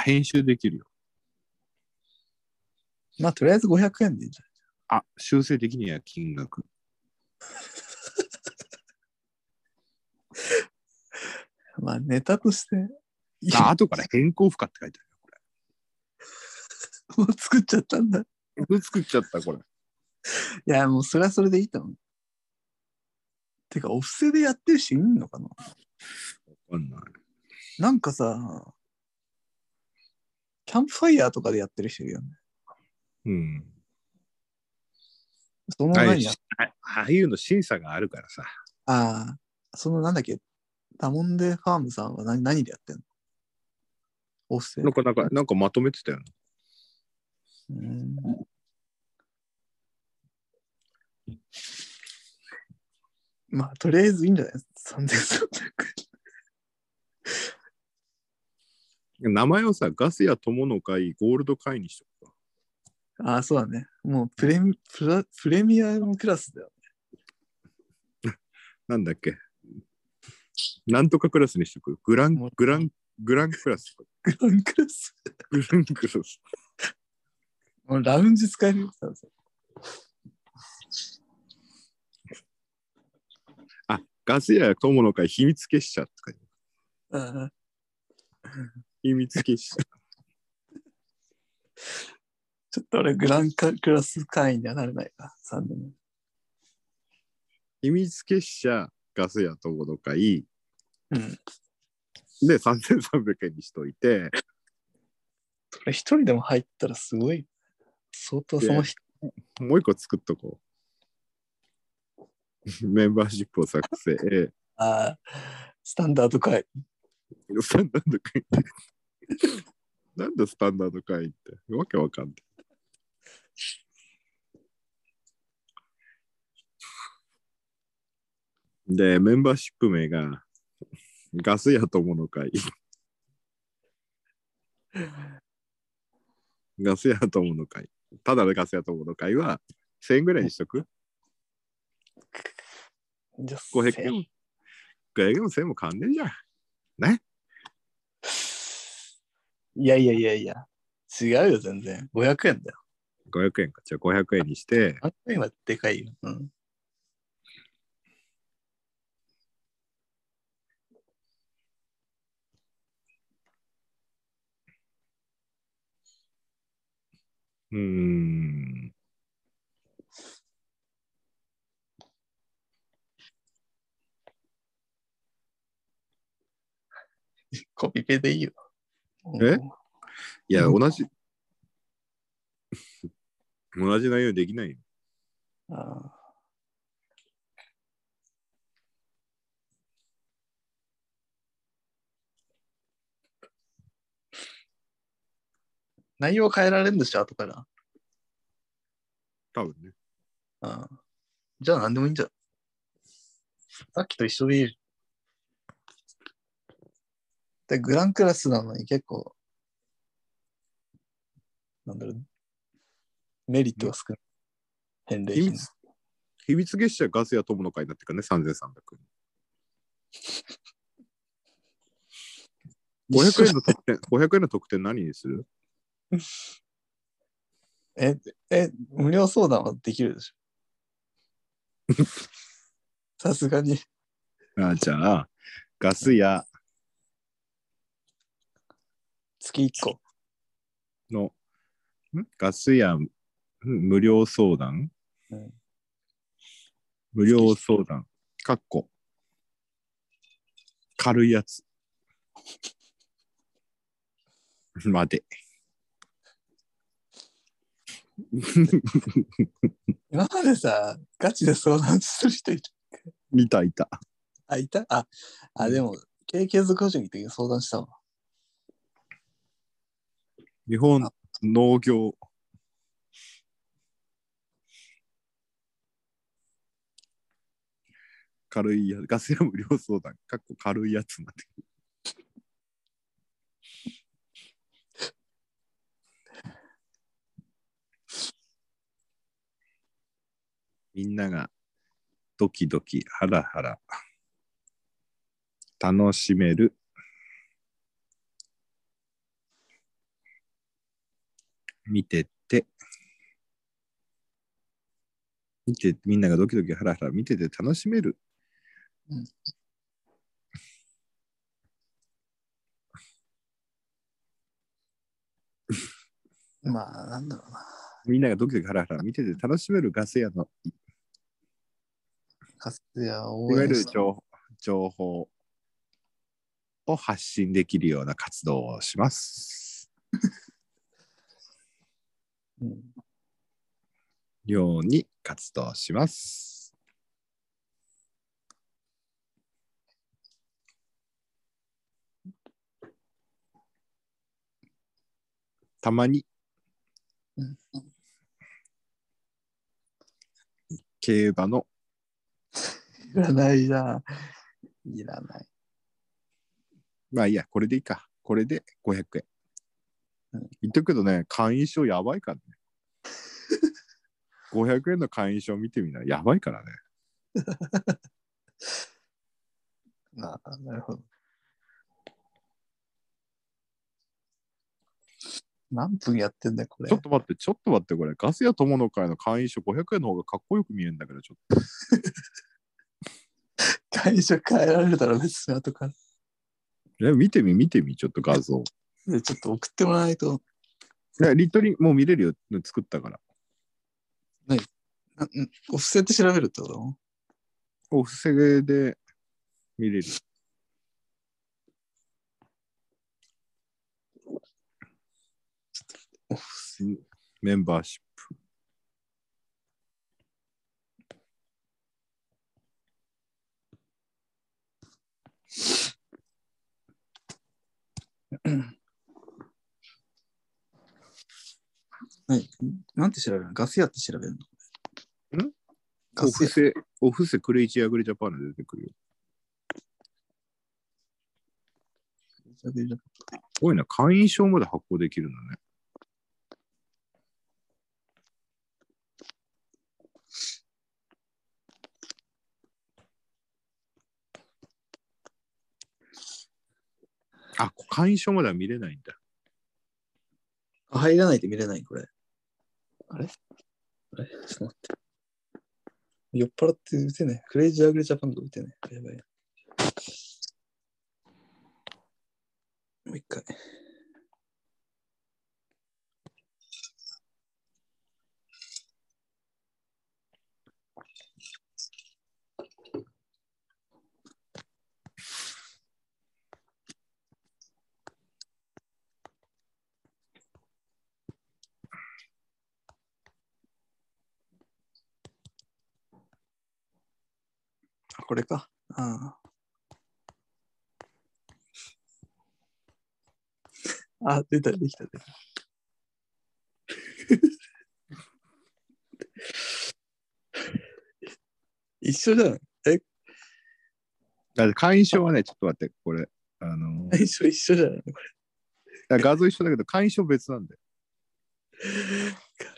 [0.00, 0.86] 編集できるよ。
[3.18, 4.40] まあ、とりあえず500円でいいんじ
[4.88, 6.64] あ、修正的には金額。
[11.78, 12.76] まあ、ネタとして、
[13.54, 15.12] あ、後から変更負荷って書いてあるよ、
[17.08, 18.20] こ もう作っちゃったんだ。
[18.20, 18.24] い
[18.56, 18.66] れ。
[18.66, 19.58] これ作っちゃった、これ。
[20.66, 21.96] や、もうそれはそれでいいと思う。
[23.68, 25.46] てか、お布施でやってる人いんのかな？
[25.46, 25.54] わ
[26.70, 27.00] かんない。
[27.78, 28.74] なんかさ、
[30.72, 32.28] キャンプファイヤーとかでやってる人いるよね。
[33.26, 33.64] うん。
[35.76, 38.42] その何や、あああいうの審査があるからさ。
[38.86, 40.38] ああ、そのなんだっけ、
[40.98, 43.02] ダモンデファームさんは何何でやってんの？
[44.48, 46.24] お布施なんか、なんか、なんかまとめてたよね。
[47.68, 48.16] うん
[53.50, 54.54] まあ、とりあえずいいんじゃない？
[54.54, 56.08] ですか ?3300 円。
[59.30, 62.34] 名前をさ、ガスや友の会、ゴールド会にしとくか。
[63.24, 63.86] ああ、そうだね。
[64.02, 66.72] もうプレミプラプレミアムクラスだよ。
[68.88, 69.36] なんだっけ？
[70.86, 71.98] なんとかクラスにしとく？
[72.02, 73.94] グラングラン、グランクラス。
[74.22, 75.14] グランクラス？
[75.50, 76.40] グランクラス。
[77.84, 78.88] もうラウンジ使える
[83.86, 86.32] あ、ガスや友の会、秘密結社とか。
[87.12, 87.50] あ
[88.44, 88.52] あ
[89.02, 89.76] 秘密結社。
[92.70, 95.34] ちょっと俺、グランカクラス会員にはなれないか。
[95.50, 95.92] 3年。
[97.82, 100.46] 秘密結社、ガスや友の会。
[101.10, 101.38] うん。
[102.46, 104.30] で、3300円にしといて、
[105.70, 107.46] それ一人でも入ったらすごい。
[108.12, 109.02] 相当その人。
[109.60, 110.60] もう一個作っとこ
[112.18, 112.26] う。
[112.86, 114.52] メンバーシップを作成。
[114.76, 115.18] ああ、
[115.82, 117.62] スタンダード会員。
[117.62, 118.44] スタンダード会。
[120.16, 121.74] なんだスタンダード会員って？
[121.74, 122.34] わけわかんない。
[128.88, 130.42] で、メンバーシップ名が、
[131.36, 132.50] ガス屋友の会。
[136.80, 137.88] ガス屋友の会。
[138.24, 139.60] ただのガス屋友の会は、
[140.00, 140.84] 1000円ぐらいにしとく？
[143.38, 144.26] じゃあ ?500 円。
[145.14, 146.28] 500円も1000円も変わんねえじゃん。
[146.98, 147.20] ね？
[149.76, 150.66] いやいやいやいや。
[151.20, 152.08] 違うよ、全然。
[152.12, 152.78] 500円だよ。
[153.30, 153.82] 500円か。
[153.84, 156.12] じゃあ500円にして、500円はでかいよ。
[156.22, 156.48] うん。
[167.72, 168.92] うーん。
[177.74, 178.52] コピペでいいよ。
[179.42, 179.58] え？
[180.48, 181.06] いや、うん同じ。
[183.76, 184.76] 同じ内容できないよ。
[185.70, 186.22] ああ
[196.18, 197.66] 内容変えられるんでしょ、後から。
[199.52, 199.90] 多分ね。
[200.60, 201.00] ああ
[201.60, 202.30] じゃあ何でもいいんじゃん。
[203.94, 204.78] さっきと一緒でいい。
[207.68, 209.34] で、グランクラスなのに結構、
[211.86, 212.22] なんだろう、
[213.48, 214.18] メリットが少ない。
[215.06, 215.44] 返礼品。
[215.44, 215.70] 秘密、
[216.46, 219.00] 秘密月謝ガスや友の会になってるからね、3300円。
[223.10, 225.46] 500円の特典、500円の特典何にする？
[227.96, 228.16] え、
[228.50, 230.34] え、無料相談はできるでしょ。
[233.20, 233.78] さすがに。
[234.56, 235.28] あじゃあ、
[235.78, 236.44] ガスや
[239.42, 239.98] 月1個。
[241.10, 241.32] の、
[242.16, 242.24] ん？
[242.38, 243.08] ガスやん？
[243.62, 244.90] 無料相談、
[245.30, 245.52] うん
[247.14, 248.06] 無料相談。
[248.42, 248.88] かっこ。
[250.96, 251.62] 軽いやつ。
[254.86, 255.22] まで。
[260.10, 262.70] 今までさ、ガチで相談する人いた。
[263.34, 263.88] いたいた。
[264.46, 264.84] あ、いた？
[264.88, 265.06] あ、
[265.54, 268.01] あ、でも、経験図個人的に相談したわ。
[270.72, 271.06] 日本
[271.42, 272.14] 農業。
[278.48, 280.14] 軽いやガス屋無料相談。
[280.26, 281.44] かっこ軽いやつなんて
[290.94, 291.50] みんなが
[292.38, 293.78] ドキドキハラハラ
[295.78, 296.74] 楽しめる
[301.92, 302.64] 見てて、
[305.66, 308.16] 見て、みんながドキドキハラハラ見てて楽しめる。
[309.10, 309.26] うん
[316.72, 317.60] まあ、なんだろうな。
[318.06, 320.48] みんながドキドキハラハラ見てて楽しめるガス屋の
[322.56, 324.24] カスやいわゆる情
[324.58, 325.28] 情報
[326.86, 329.90] を発信できるような活動をします。
[332.62, 332.80] うん
[334.44, 336.74] ように活動します。
[345.80, 346.24] たまに
[347.36, 347.56] うん
[351.00, 351.66] 競馬の
[353.12, 354.02] いらないな。
[354.84, 355.48] いらない。
[357.10, 358.08] まあいいや、これでいいか。
[358.22, 359.31] これで500円。
[360.32, 362.42] うん言っとくけどね、会員証やばいからね。
[364.52, 366.02] 500円の会員証見てみな。
[366.04, 366.70] やばいからね。
[370.14, 371.02] なあ、なるほど。
[375.70, 376.96] 何分やってんだよ、これちょ。
[376.96, 378.14] っと待って、ちょっと待って、これ。
[378.14, 381.56] ガス屋友の会の会員証500円の方がかっこよく見えるんだけど、ちょっと。
[383.90, 385.92] 会社変えられるだろ、別に後から。
[387.08, 388.62] え見てみ、見てみ、ちょっと画像。
[389.06, 390.40] でちょっと送ってもらわないと。
[391.20, 392.32] いやリットリもう見れるよ。
[392.64, 393.20] 作ったから。
[394.46, 396.96] なうんお布施って調べるってこと？
[397.90, 398.96] お布施で
[399.78, 400.04] 見れる。
[406.30, 407.00] お布施
[407.42, 408.34] メンバーシップ。
[422.32, 422.48] はい。
[422.94, 423.52] なんて調べるの？
[423.52, 424.38] ガス屋って調べる
[425.32, 425.44] の？
[425.44, 425.52] ん？
[426.14, 426.46] ガス屋。
[426.46, 428.88] お布施、お布施クレイジーアグリジャパンで出てくるよ。
[432.56, 432.72] す
[433.60, 435.56] ごいな、会員証まで発行できるんだね。
[447.58, 449.18] あ、会員証までは見れないんだ。
[450.88, 452.06] あ入らないと見れない、これ。
[453.14, 453.26] あれ？
[453.26, 454.26] あれ？
[454.26, 454.94] ちょっと待って。
[456.32, 457.42] 酔っ払って打てない。
[457.46, 458.76] クレイジーアグレジャパンが打てない。
[458.90, 459.16] やばい。
[463.04, 463.44] もう一回。
[488.32, 488.70] これか。
[488.94, 489.36] あ
[494.24, 494.36] あ。
[494.38, 495.24] あ、出た、できた、出た。
[502.00, 502.58] 一緒じゃん。
[502.88, 503.02] え、
[504.54, 506.26] だって会員証はね、ちょっと待って、これ、
[506.60, 508.20] あのー、一緒一緒じゃないこだか
[509.10, 510.80] ら画像一緒だけど、会員証別なんだよ。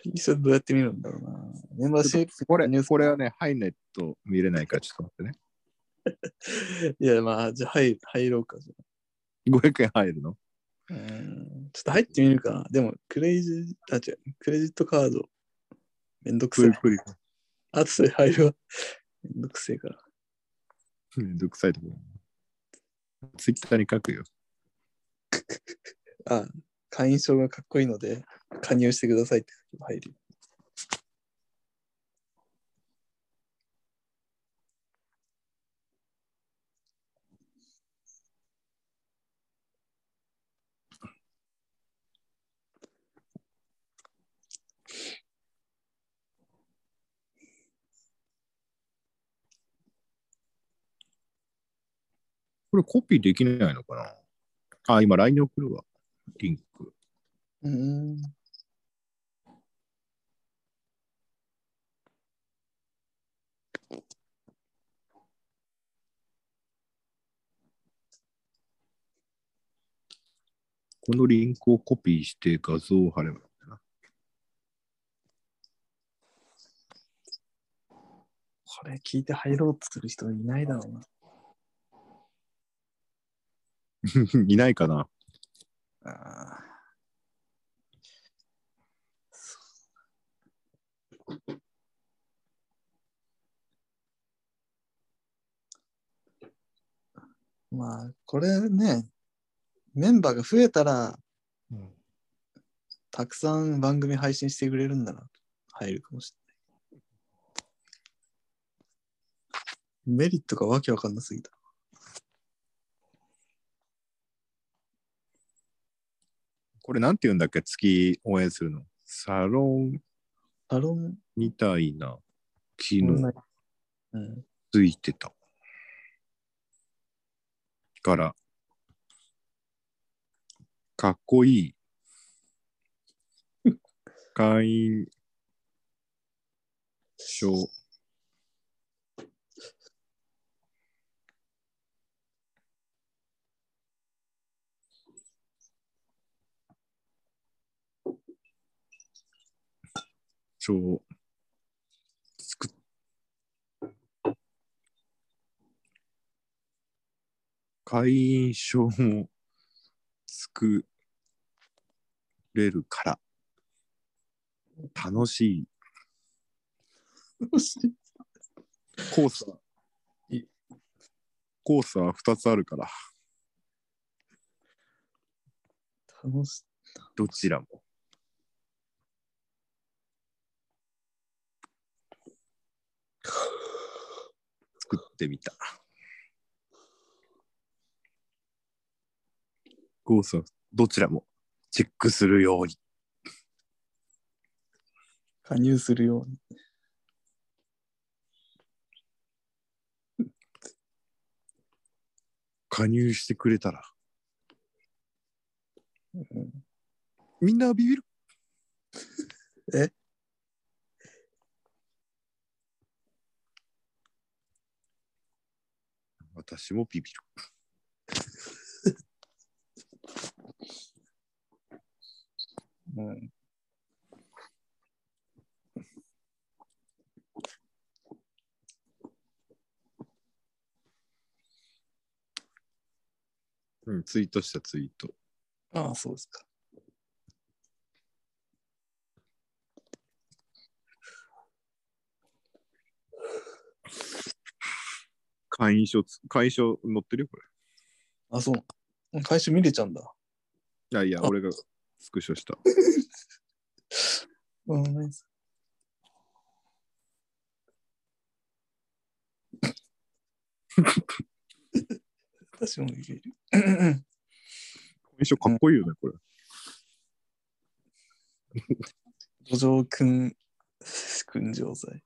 [0.05, 0.13] れ。
[0.13, 1.31] 一緒どうやって見るんだろうな。
[1.77, 5.44] メンバーシップこれこれはね、ハイネット見れないから、ちょっと待ってね。
[6.99, 8.59] いや、まあ、じゃあ入入ろうか。
[8.59, 8.73] じ
[9.51, 10.37] 500円入るの？
[10.91, 12.65] うんちょっと入ってみるかな。
[12.71, 15.29] でも、クレイジー、あ、違う、クレジットカード、
[16.23, 16.71] めんどくせえ。
[16.71, 16.99] クリ
[17.73, 18.55] あとそれ入るわ。
[19.23, 19.99] めんどくせえから。
[21.17, 21.97] めんどくさいところ。
[23.39, 24.25] ツイッターに書くよ。
[26.27, 26.47] あ、
[26.91, 28.23] 会員証がかっこいいので、
[28.61, 30.15] 加入してくださいって入る。
[52.75, 54.17] これコピーできないのかな？
[54.97, 55.85] あ、今 LINE に送るわ。
[56.41, 56.93] リンク。
[57.63, 58.17] う。
[71.01, 73.79] このリンクをコピーして画像を貼ればな。
[77.89, 81.03] これ聞いて入ろうとする人いないだろうな。
[84.49, 85.09] いないかな。
[97.71, 99.09] まあ、これね、
[99.95, 101.19] メンバーが増えたら、
[103.11, 105.27] たくさん番組配信してくれるんなら
[105.73, 106.35] 入るかもし
[106.93, 106.99] れ
[110.13, 110.19] ない。
[110.19, 111.54] メリットがわけわかんなすぎた。
[116.85, 117.63] これなんて言うんだっけ？
[117.63, 118.83] 月応援するの。
[119.07, 120.01] サロン？
[120.71, 122.19] サロンみたいな
[122.77, 123.33] 機能
[124.13, 124.45] うん。
[124.71, 125.33] ついてた。
[128.03, 128.35] から、
[130.97, 131.75] かっこいい。
[134.35, 135.07] 会員
[137.19, 137.69] 証。
[150.65, 151.03] 証。
[152.39, 152.69] つく
[157.85, 159.29] 会員証も
[160.27, 160.87] 作
[162.55, 163.19] れるから。
[165.05, 165.69] 楽しい。
[169.15, 169.59] コースは
[171.63, 172.89] コースは2つあるから。
[176.25, 176.65] 楽し
[177.17, 177.84] どちらも
[184.79, 185.53] 作ってみた。
[190.03, 191.25] コースはどちらも
[191.71, 192.77] チェックするように。
[195.43, 196.27] 加入するよう
[200.19, 200.27] に。
[202.69, 203.83] 加入してくれたら。
[206.15, 206.51] うん。
[207.41, 208.05] みんなビビる？
[209.75, 209.93] え？
[216.47, 217.21] 私もビビる。
[222.97, 223.33] うん。
[233.87, 235.15] うん、ツイートしたツイート。
[235.73, 236.45] ああ、そうですか。
[245.57, 247.37] 会員証つ、会員証載ってるよ、こ
[248.37, 249.23] あ、そう。
[249.23, 250.01] 回収見れちゃうんだ。
[250.91, 250.99] れ。
[250.99, 251.51] いやいや、あ俺が
[251.99, 252.59] スクショした。
[254.67, 255.11] うん。
[262.51, 263.23] 私も見れる。
[263.53, 263.61] 会
[265.21, 266.15] 員証かっこいいよね、これ。
[269.47, 270.37] 土壌くん、
[271.27, 272.03] 訓浄剤。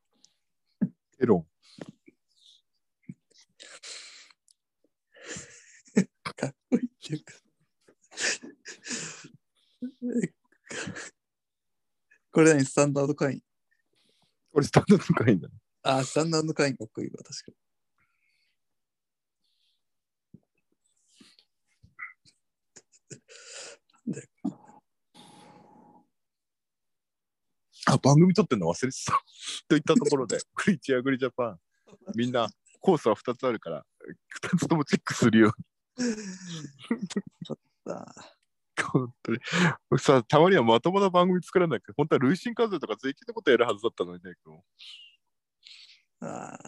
[1.20, 1.46] エロン。
[6.34, 7.34] かっこいいっていうか。
[10.24, 10.32] え
[12.30, 12.64] これ何？
[12.64, 13.42] スタンダード会員？
[14.52, 15.54] これスタンダード会員だね。
[15.82, 17.68] あ、スタンダード会員かっこいいわ、確かに。
[27.86, 29.22] あ、番組撮ってんの忘れてた。
[29.66, 31.60] といったところで、 クリチアグリジャパン、
[32.14, 32.48] みんな
[32.80, 33.86] コースは2つあるから、
[34.42, 35.67] 2つともチェックするように。
[37.86, 38.14] あ
[38.92, 39.38] 本当に。
[39.99, 44.61] さ、たまにはまともな番組作らなきゃ、本当は累進課税とか税金のことやるはずだったのにね、今
[46.20, 46.59] あ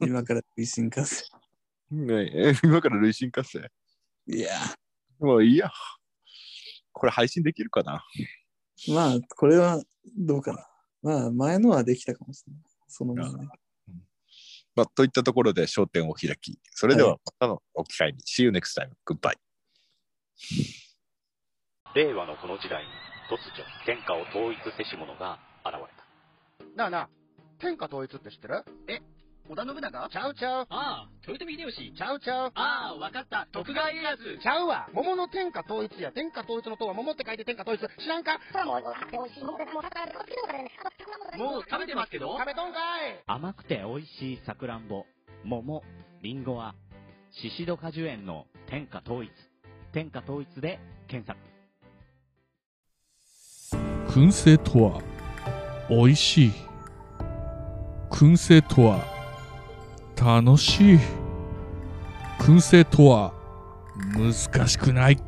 [0.00, 1.30] 今から推進化す
[1.90, 3.70] 日ねえ 今から累進課税。
[4.26, 4.52] いや、
[5.18, 5.70] もういいや。
[6.92, 8.04] これ配信できるかな？
[8.88, 9.82] まあ、これは
[10.16, 10.68] どうかな。
[11.02, 12.62] まあ、前のはできたかもしれない。
[12.88, 13.48] そのままね。
[14.76, 18.90] まあ、といったところで焦点を開き、それではまたのお機会に、See you next time.
[19.06, 19.32] Goodbye.
[21.94, 22.90] 令和のこの時代に
[23.30, 26.76] 突如天下を統一せし者が現れた。
[26.76, 27.08] なあなあ、
[27.58, 28.64] 天下統一って知ってる？
[29.48, 30.08] 織田信長？
[30.10, 30.66] ちゃうちゃう。
[30.70, 31.94] ああ、豊臣秀吉。
[31.96, 32.52] ちゃうちゃう。
[32.54, 33.46] ああ、わかった。
[33.52, 34.38] 徳川家康。
[34.42, 34.88] ちゃうわ。
[34.92, 36.10] 桃の天下統一や。
[36.10, 37.80] 天下統一の塔は桃って書いて天下統一。
[38.02, 38.40] 知らんか？
[41.36, 45.04] もう食べてますけど食べとんかい甘くて美味しいさくらんぼ、
[45.44, 45.82] 桃、
[46.22, 46.74] りんごは、
[47.30, 49.30] シシド果樹園の天下統一。
[49.92, 51.38] 天下統一で検索。
[54.10, 55.02] 燻製とは
[55.88, 56.52] 美味しい
[58.10, 59.15] 燻製とは
[60.16, 60.98] 楽しい。
[62.38, 63.32] 燻製とは
[64.14, 65.18] 難しくない。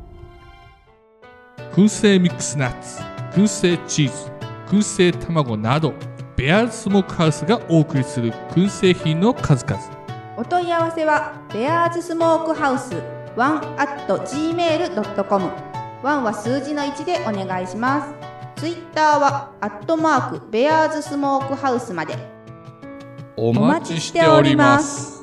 [1.73, 3.01] 燻製ミックスナッツ
[3.33, 4.31] 燻製チーズ
[4.67, 5.93] 燻製卵など
[6.35, 9.81] ベアーズスモークハウスがお送りする燻製品の数々。
[10.37, 12.95] お問い合わせはベアーズスモークハウス
[13.35, 15.51] 1 at gmail.com
[16.01, 18.61] 1は数字の1でお願いします。
[18.61, 22.38] ツイッターはアットマークベアーズスモークハウスまで。
[23.41, 25.18] お待ちしております。